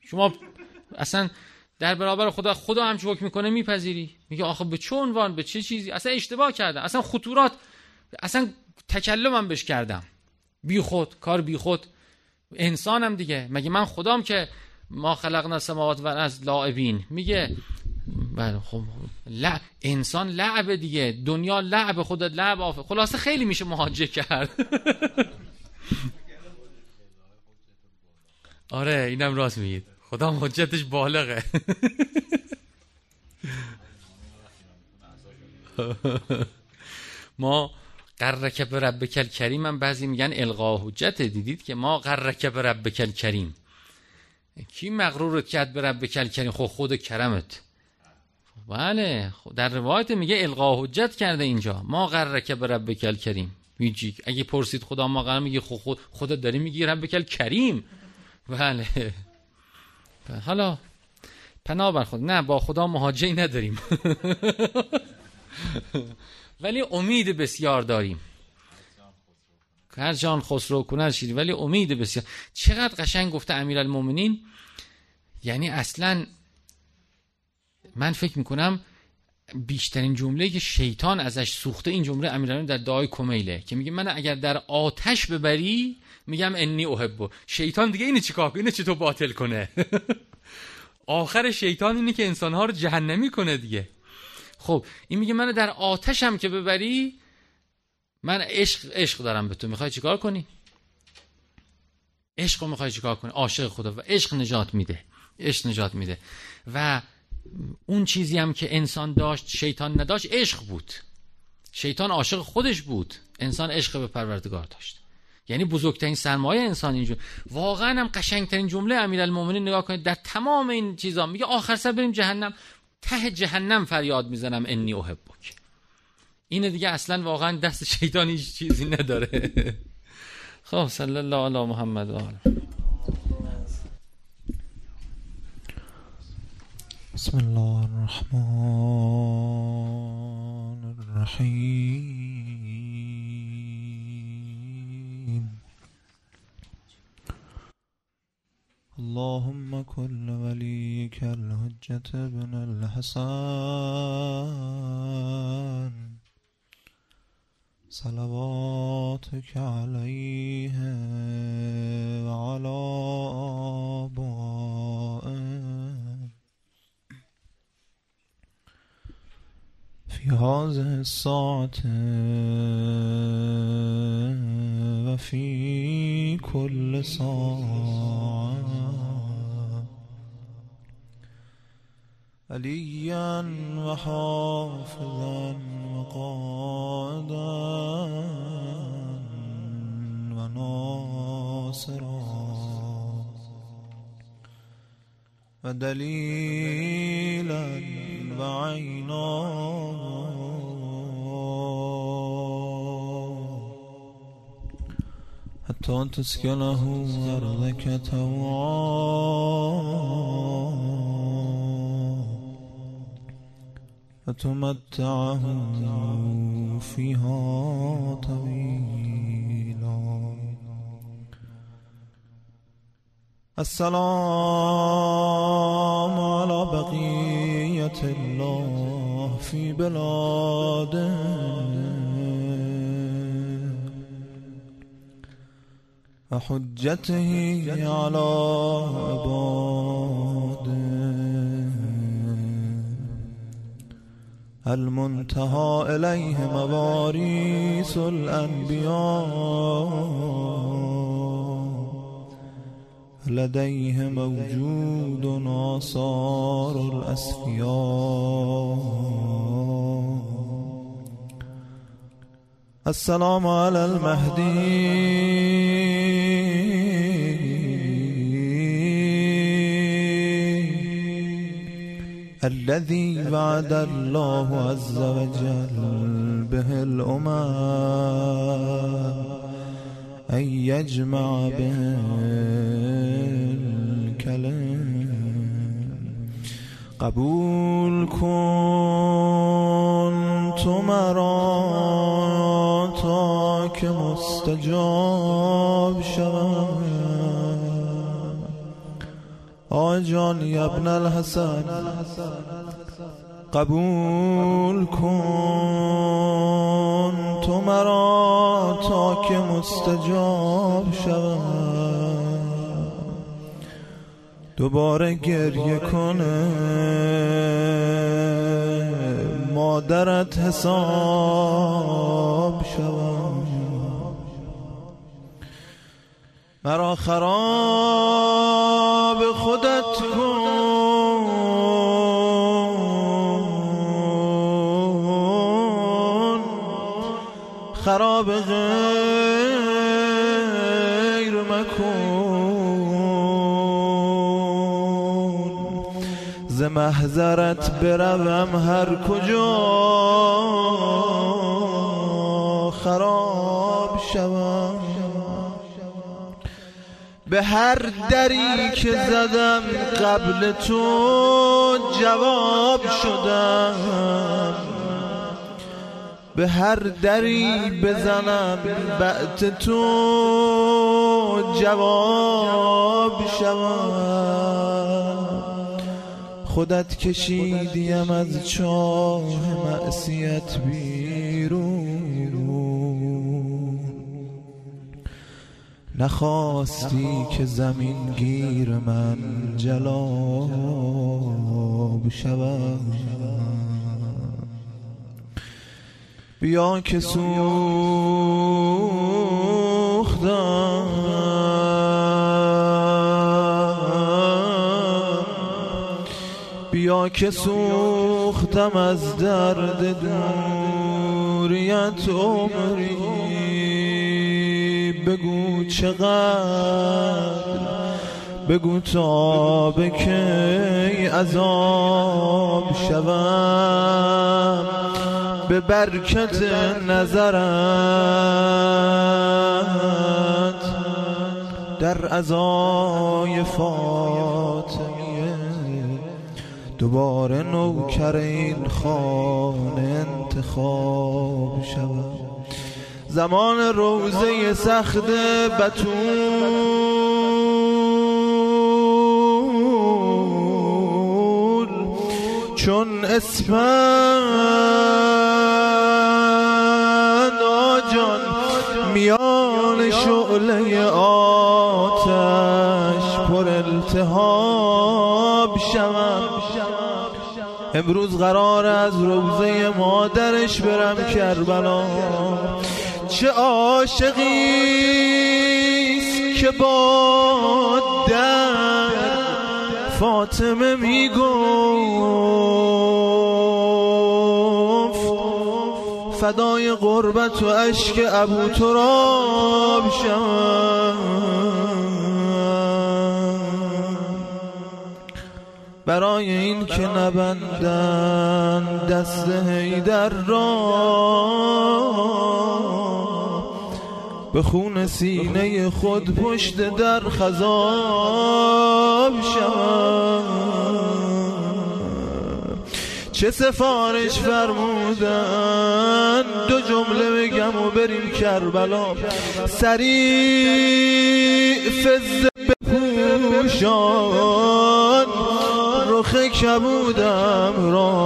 شما 0.00 0.32
اصلا 0.96 1.30
در 1.78 1.94
برابر 1.94 2.30
خدا 2.30 2.54
خدا 2.54 2.84
هم 2.84 2.96
حکم 3.02 3.24
می‌کنه 3.24 3.50
میپذیری. 3.50 4.16
میگه 4.30 4.44
آخه 4.44 4.64
به 4.64 4.78
چه 4.78 4.96
عنوان 4.96 5.34
به 5.34 5.42
چه 5.42 5.62
چیزی؟ 5.62 5.90
اصلا 5.90 6.12
اشتباه 6.12 6.52
کردم. 6.52 6.82
اصلا 6.82 7.02
خطورات 7.02 7.52
اصلا 8.22 8.48
تکلمم 8.88 9.48
بهش 9.48 9.64
کردم. 9.64 10.02
بی 10.62 10.80
خود 10.80 11.20
کار 11.20 11.40
بی 11.40 11.56
خود. 11.56 11.86
انسانم 12.54 13.16
دیگه. 13.16 13.48
مگه 13.50 13.70
من 13.70 13.84
خدام 13.84 14.22
که 14.22 14.48
ما 14.90 15.14
خلقنا 15.14 15.58
سماوات 15.58 16.00
و 16.00 16.06
از 16.06 16.44
لاعبین 16.44 17.04
میگه 17.10 17.56
بله 18.36 18.60
خب 18.60 18.82
لا 19.26 19.58
انسان 19.82 20.28
لعبه 20.28 20.76
دیگه. 20.76 21.18
دنیا 21.26 21.60
لعب 21.60 22.02
خودت 22.02 22.32
لعب 22.32 22.60
آفه 22.60 22.82
خلاصه 22.82 23.18
خیلی 23.18 23.44
میشه 23.44 23.64
مهاجه 23.64 24.06
کرد. 24.06 24.50
آره 28.76 29.06
اینم 29.10 29.34
راست 29.34 29.58
میگید. 29.58 29.86
خدا 30.10 30.30
حجتش 30.30 30.84
بالغه. 30.84 31.44
ما 37.38 37.70
قررک 38.18 38.62
به 38.62 39.06
کل 39.06 39.22
کریم 39.22 39.66
هم 39.66 39.78
بعضی 39.78 40.06
میگن 40.06 40.30
القا 40.32 40.76
حجت 40.76 41.22
دیدید 41.22 41.62
که 41.62 41.74
ما 41.74 41.98
قررک 41.98 42.46
به 42.46 42.90
کل 42.90 43.10
کریم 43.10 43.54
کی 44.68 44.90
مغرور 44.90 45.42
کرد 45.42 45.72
به 45.72 45.80
رب 45.80 46.06
کل 46.06 46.28
کریم 46.28 46.50
خب 46.50 46.66
خود 46.66 46.96
کرمت. 46.96 47.60
بله 48.68 49.32
در 49.56 49.68
روایت 49.68 50.10
میگه 50.10 50.36
القا 50.42 50.84
حجت 50.84 51.16
کرده 51.16 51.44
اینجا. 51.44 51.82
ما 51.84 52.06
قررک 52.06 52.52
به 52.52 52.94
کل 52.94 53.14
کریم 53.14 53.56
میگی 53.78 54.14
اگه 54.24 54.44
پرسید 54.44 54.82
خدا 54.82 55.08
ما 55.08 55.22
قرار 55.22 55.40
میگه 55.40 55.60
خود 55.60 55.98
خودت 56.10 56.40
داری 56.40 56.58
میگی 56.58 56.86
کل 56.86 57.22
کریم 57.22 57.84
بله. 58.48 59.12
حالا 60.46 60.78
پناه 61.64 61.92
بر 61.92 62.04
خود. 62.04 62.20
نه 62.20 62.42
با 62.42 62.58
خدا 62.58 62.86
مهاجه 62.86 63.32
نداریم. 63.32 63.78
ولی 66.60 66.84
امید 66.90 67.36
بسیار 67.36 67.82
داریم. 67.82 68.20
هر 69.96 70.12
جان 70.12 70.40
خسرو 70.40 70.82
کنر 70.82 71.10
شیری 71.10 71.32
ولی 71.32 71.52
امید 71.52 71.98
بسیار. 71.98 72.26
چقدر 72.54 73.04
قشنگ 73.04 73.32
گفته 73.32 73.54
امیرالمومنین. 73.54 74.40
یعنی 75.44 75.68
اصلا 75.68 76.26
من 77.96 78.12
فکر 78.12 78.38
می‌کنم 78.38 78.80
بیشترین 79.54 80.14
جمله 80.14 80.50
که 80.50 80.58
شیطان 80.58 81.20
ازش 81.20 81.52
سوخته 81.52 81.90
این 81.90 82.02
جمله 82.02 82.28
امیرالمومنین 82.28 82.66
در 82.66 82.84
دعای 82.84 83.06
کمیله 83.06 83.62
که 83.66 83.76
میگه 83.76 83.90
من 83.90 84.08
اگر 84.08 84.34
در 84.34 84.56
آتش 84.56 85.26
ببری 85.26 85.96
میگم 86.26 86.54
انی 86.56 86.86
احبو. 86.86 87.28
شیطان 87.46 87.90
دیگه 87.90 88.06
اینه 88.06 88.20
چیکار 88.20 88.50
کنه؟ 88.50 88.58
اینه 88.58 88.70
چی 88.70 88.84
تو 88.84 88.94
باطل 88.94 89.32
کنه؟ 89.32 89.68
آخر 91.06 91.50
شیطان 91.50 91.96
اینه 91.96 92.12
که 92.12 92.26
انسانها 92.26 92.64
رو 92.64 92.72
جهنمی 92.72 93.30
کنه 93.30 93.56
دیگه. 93.56 93.88
خب 94.58 94.86
این 95.08 95.18
میگه 95.18 95.34
من 95.34 95.52
در 95.52 95.70
آتشم 95.70 96.38
که 96.38 96.48
ببری 96.48 97.14
من 98.22 98.40
عشق 98.40 98.90
عشق 98.92 99.18
دارم 99.18 99.48
به 99.48 99.54
تو. 99.54 99.68
می‌خوای 99.68 99.90
چیکار 99.90 100.16
کنی؟ 100.16 100.46
عشق 102.38 102.62
رو 102.62 102.68
می‌خوای 102.68 102.90
چیکار 102.90 103.16
کنی؟ 103.16 103.30
عاشق 103.30 103.68
خدا. 103.68 103.92
و 103.92 104.00
عشق 104.00 104.34
نجات 104.34 104.74
میده. 104.74 105.00
عشق 105.38 105.66
نجات 105.66 105.94
میده. 105.94 106.18
و 106.74 107.02
اون 107.86 108.04
چیزی 108.04 108.38
هم 108.38 108.52
که 108.52 108.76
انسان 108.76 109.14
داشت 109.14 109.48
شیطان 109.48 110.00
نداشت 110.00 110.32
عشق 110.32 110.62
بود. 110.66 110.92
شیطان 111.72 112.10
عاشق 112.10 112.38
خودش 112.38 112.82
بود. 112.82 113.14
انسان 113.38 113.70
عشق 113.70 114.00
به 114.00 114.06
پروردگار 114.06 114.64
داشت. 114.64 115.00
یعنی 115.48 115.64
بزرگترین 115.64 116.14
سرمایه 116.14 116.60
انسان 116.60 116.94
اینجور. 116.94 117.16
واقعا 117.50 118.00
هم 118.00 118.06
قشنگترین 118.14 118.66
جمله 118.66 118.94
امیرالمومنین 118.94 119.62
نگاه 119.62 119.84
کنید 119.84 120.02
در 120.02 120.14
تمام 120.14 120.70
این 120.70 120.96
چیزا 120.96 121.26
میگه 121.26 121.44
آخر 121.44 121.76
سر 121.76 121.92
بریم 121.92 122.12
جهنم. 122.12 122.54
ته 123.02 123.30
جهنم 123.30 123.84
فریاد 123.84 124.28
می‌زنم 124.28 124.64
انی 124.68 124.94
احبک. 124.94 125.54
اینه 126.48 126.70
دیگه 126.70 126.88
اصلا 126.88 127.22
واقعا 127.22 127.56
دست 127.56 127.84
شیطان 127.84 128.28
هیچ 128.28 128.54
چیزی 128.54 128.84
نداره. 128.84 129.52
خب 130.70 130.88
صلی 130.88 131.16
الله 131.16 131.36
علی 131.36 131.66
محمد 131.66 132.10
و 132.10 132.18
بسم 137.14 137.36
الله 137.38 137.84
الرحمن 137.84 138.40
الرحیم. 140.98 142.35
اللهم 148.98 149.82
كل 149.82 150.30
وليك 150.30 151.24
الحجة 151.24 152.02
ابن 152.14 152.54
الحسن. 152.54 153.20
صلواتك 157.88 159.56
عليه 159.56 160.76
وعلى 162.24 162.78
آبائه. 164.04 164.56
في 170.08 170.30
هذه 170.30 171.00
الساعة 171.00 171.70
وفي 175.16 176.36
كل 176.36 177.04
ساعة 177.04 178.64
عليا 182.50 183.40
وحافظا 183.78 185.56
وقائدا 185.94 187.36
وناصرا. 190.36 192.16
ودليلا 195.64 196.86
وعينا 198.38 200.05
حتى 205.86 206.08
تسكنه 206.12 207.06
أرضك 207.36 208.00
توعا 208.10 209.06
فتمتعه 214.26 215.40
فيها 216.78 218.14
طويلا. 218.14 219.98
السلام 223.58 224.00
على 226.20 226.64
بقية 226.64 228.00
الله 228.02 229.36
في 229.40 229.72
بلاده. 229.72 231.65
وحجته 236.32 237.30
على 237.70 238.28
عباده 238.96 240.66
المنتهى 244.66 245.96
إليه 245.96 246.36
مواريث 246.52 247.98
الأنبياء 247.98 249.26
لديه 253.26 254.08
موجود 254.08 255.24
آثار 255.46 256.74
الأسفياء 256.92 257.66
السلام 262.86 263.46
على 263.46 263.84
المهدي. 263.84 264.86
الذي 272.44 273.30
وعد 273.32 273.72
الله 273.72 274.48
عز 274.70 274.98
وجل 274.98 275.76
به 276.50 276.82
الأمم 276.82 277.26
أن 280.30 280.44
يجمع 280.72 281.48
به 281.58 281.78
الكلم 284.06 285.10
قبول 286.98 288.06
كنت 288.06 288.26
مرا 290.66 291.26
تا 291.26 291.32
که 291.36 291.55
مستجاب 294.46 296.02
شوم. 296.02 296.82
آجان 299.70 300.58
ابن 300.58 300.86
الحسن 300.86 301.64
قبول 303.52 304.86
کن 304.86 305.52
تو 307.42 307.60
مرا 307.60 308.78
تا 308.88 309.22
که 309.28 309.38
مستجاب 309.38 310.84
شوم. 311.04 311.40
دوباره 314.56 315.14
گریه 315.14 315.78
کنه. 315.78 316.48
مادرت 319.54 320.38
حساب 320.38 321.44
شوم. 322.76 323.25
مرا 326.66 326.94
خراب 326.94 327.26
خودت 329.36 329.96
کن. 330.14 330.42
خراب 337.84 338.32
غیر 338.32 338.64
مکن. 341.50 342.26
ز 346.48 346.62
محضرت 346.62 347.70
بروم 347.80 348.56
هر 348.56 348.88
کجا. 349.08 349.56
خراب 352.84 354.00
شوم. 354.12 354.45
به 357.30 357.42
هر 357.42 357.78
دری 358.10 358.70
که 358.74 358.92
زدم 358.92 359.62
قبل 360.04 360.52
تو 360.52 361.78
جواب 362.00 362.80
شدم. 363.02 363.74
به 366.36 366.48
هر 366.48 366.74
دری 367.02 367.80
بزنم 367.84 368.58
بعد 369.00 369.58
تو 369.58 369.82
جواب 371.60 373.26
شوم. 373.38 374.76
خودت 376.44 376.98
کشیدیم 376.98 378.10
از 378.10 378.48
چاه 378.48 379.22
معصیت 379.66 380.58
بیرون. 380.58 381.25
نخواستی 385.98 387.26
که 387.30 387.44
زمین 387.44 388.12
گیر 388.16 388.68
من 388.70 389.18
جلاب 389.56 390.48
شود 392.08 392.80
بیا 396.40 396.80
که 396.80 397.00
سوختم. 397.00 397.26
بیا 406.70 407.08
که 407.08 407.30
سوختم 407.30 408.76
از 408.76 409.16
درد 409.16 410.00
دوریت 411.40 412.08
عمری 412.08 413.15
بگو 415.16 415.64
چقدر 415.64 416.06
بگو 418.48 418.80
تا 418.80 419.70
به 419.70 419.90
کی 419.90 421.06
عذاب 421.06 422.76
شوم. 422.88 424.66
به 425.48 425.60
برکت 425.60 426.42
نظرت 426.88 427.36
در 431.80 432.14
ازای 432.14 433.44
فاطمیه 433.44 435.36
دوباره 436.78 437.42
نوکر 437.42 438.16
این 438.16 438.68
خانه 438.68 440.06
انتخاب 440.08 441.62
شود 441.62 442.15
زمان 443.16 443.58
روزه 443.58 444.54
سخت 444.54 445.06
بتول 445.60 446.46
چون 452.56 453.04
اسفند 453.04 453.56
آجان 457.42 458.20
میان 458.94 459.90
شعله 459.90 460.84
آتش 460.90 462.06
پر 463.28 463.48
التهاب 463.48 465.58
شوم 465.72 466.28
امروز 467.74 468.18
قرار 468.18 468.66
از 468.66 468.94
روزه 468.94 469.72
مادرش 469.78 470.60
برم 470.60 470.96
کربلا. 471.14 471.82
چه 473.08 473.28
عاشقیست 473.28 474.16
که 476.40 476.50
با 476.50 477.80
در 478.08 478.88
فاطمه 480.00 480.76
می‌گفت 480.76 481.26
فدای 486.20 486.74
قربت 486.74 487.42
و 487.42 487.50
عشق 487.50 488.08
ابو 488.12 488.48
تراب 488.48 489.84
برای 495.86 496.30
این 496.30 496.66
که 496.66 496.86
نبندن 496.86 498.86
دست 498.90 499.28
هیدر 499.48 500.08
را. 500.08 501.66
به 504.36 504.42
خون 504.42 504.86
سینه 504.86 505.70
خود 505.70 506.14
پشت 506.14 506.76
در 506.76 507.00
خذاب 507.00 509.12
شوم 509.22 510.22
چه 513.12 513.30
سفارش 513.30 514.18
فرمودن؟ 514.18 516.24
دو 516.48 516.60
جمله 516.60 517.10
بگم 517.10 517.62
و 517.62 517.70
بریم 517.70 518.10
کربلا. 518.10 518.86
سریع 519.48 519.96
فز 521.70 522.26
بپوشان 522.66 525.06
رخ 525.88 526.14
کبودم 526.14 527.72
را. 527.72 527.96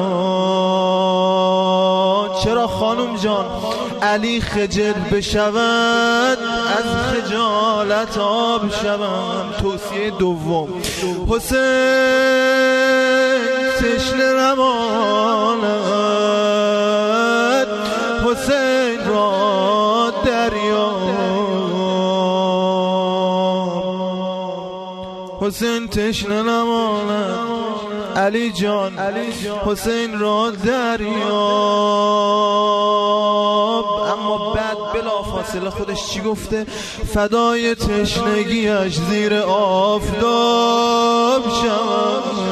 چرا 2.44 2.66
خانم 2.66 3.16
جان؟ 3.16 3.69
علی 4.03 4.40
خجل 4.40 4.92
بشود 4.92 6.38
از 6.78 6.84
خجالت 6.84 8.18
آب 8.18 8.70
شوم. 8.70 9.55
توصیه 9.62 10.11
دوم. 10.11 10.68
حسین 11.28 11.61
تشنه 13.80 14.32
نماند 14.32 15.70
حسین 18.24 19.09
را 19.09 20.12
دریا. 20.24 20.90
حسین 25.40 25.88
تشنه 25.88 26.42
نماند 26.42 27.59
علی 28.16 28.52
جان 28.52 28.92
حسین 29.66 30.18
را 30.18 30.50
دریاب. 30.50 31.30
اما 34.12 34.52
بعد 34.54 34.76
بلا 34.94 35.22
فاصله 35.22 35.70
خودش 35.70 36.06
چی 36.06 36.20
گفته؟ 36.20 36.66
فدای 37.14 37.74
تشنگیش 37.74 38.98
زیر 39.11 39.34
آفتاب 39.34 41.42
شوم 41.42 42.50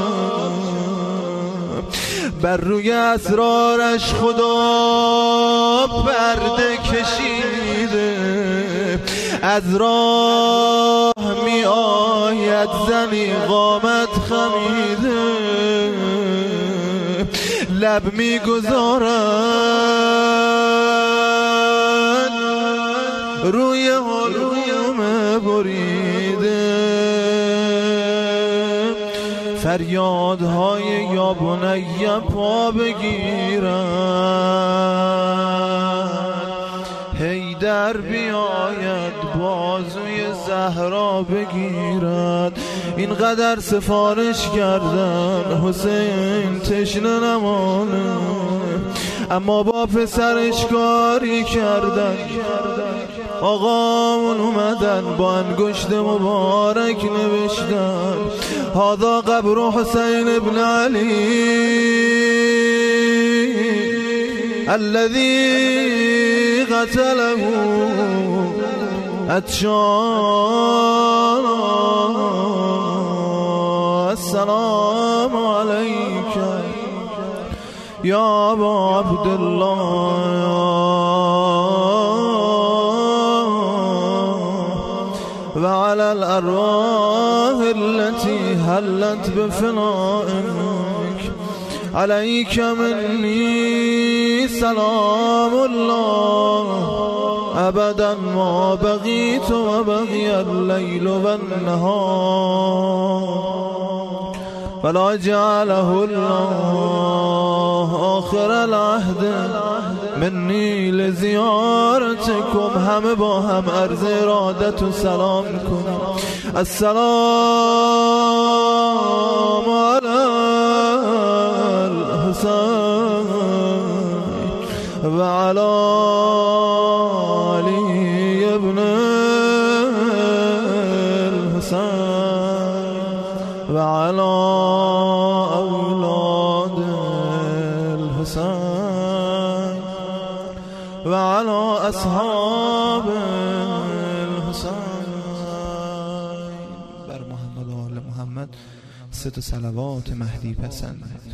بر 2.42 2.56
روی 2.56 2.92
اسرارش 2.92 4.14
خدا 4.14 5.86
پرده 5.86 6.76
کشیده. 6.76 8.18
از 9.42 9.76
راه 9.76 11.12
می 11.44 11.64
آید 11.64 12.68
زنی 12.88 13.32
قامت 13.48 14.08
خمیده. 14.28 15.37
لب 17.88 18.12
می 18.12 18.38
گذارد 18.38 19.08
روی 23.42 23.88
حلوم 23.88 24.98
بریده. 25.38 26.74
فریادهای 29.56 30.82
یا 31.14 31.34
بنیم 31.34 32.20
پا 32.20 32.70
بگیرد. 32.70 33.68
هیدر 37.18 37.96
بیاید 37.96 39.12
بازوی 39.38 40.26
زهرا 40.46 41.22
بگیرد. 41.22 42.58
اینقدر 42.98 43.60
سفارش 43.60 44.48
کردن 44.56 45.60
حسین 45.64 46.60
تشنه 46.60 47.20
نمانه 47.20 48.16
اما 49.30 49.62
با 49.62 49.86
پسرش 49.86 50.66
کاری 50.66 51.44
کردن. 51.44 52.16
آقامون 53.40 54.40
اومدن 54.40 55.02
با 55.18 55.36
انگشت 55.36 55.90
مبارک 55.90 57.04
نوشتن. 57.04 58.16
هذا 58.74 59.20
قبر 59.20 59.70
حسین 59.70 60.28
ابن 60.28 60.58
علی. 60.58 61.38
الذي 64.68 66.64
قتله 66.64 67.36
اتشان 69.30 70.88
السلام 74.18 75.34
عليك 75.46 76.34
يا 78.04 78.52
أبا 78.52 78.74
عبد 78.96 79.26
الله. 79.26 79.78
وعلى 85.56 86.12
الأرواح 86.12 87.58
التي 87.76 88.54
هلت 88.54 89.24
بفنائك 89.36 91.20
عليك 91.94 92.56
مني 92.58 94.48
سلام 94.48 95.54
الله. 95.70 96.66
أبدا 97.68 98.14
ما 98.36 98.74
بغيت 98.74 99.50
وبغي 99.50 100.40
الليل 100.40 101.08
والنهار. 101.08 102.68
فلا 104.82 105.16
جعله 105.16 106.04
الله 106.04 107.90
آخر 108.18 108.50
العهد. 108.64 109.22
مني 110.20 110.90
لزيارتكم 110.90 112.70
هم 112.76 113.14
با 113.14 113.38
هم 113.38 113.64
عرض 113.70 114.04
ارادت 114.22 114.82
و 114.82 114.92
سلام 114.92 115.44
کن. 115.44 115.84
السلام 116.56 116.98
على 119.68 120.18
الحسين 121.92 123.28
وعلى 125.04 125.60
علي 125.60 126.17
وعلى 134.08 135.52
أولاد 135.54 136.78
الحسين 138.00 139.82
وعلى 141.06 141.60
أصحاب 141.88 143.06
الحسين. 144.28 145.08
بر 147.08 147.22
محمد 147.32 147.68
و 147.68 147.86
آل 147.86 147.96
محمد 148.08 148.48
ست 149.12 149.40
صلوات 149.40 150.10
مهدی 150.12 150.54
پسند. 150.54 151.27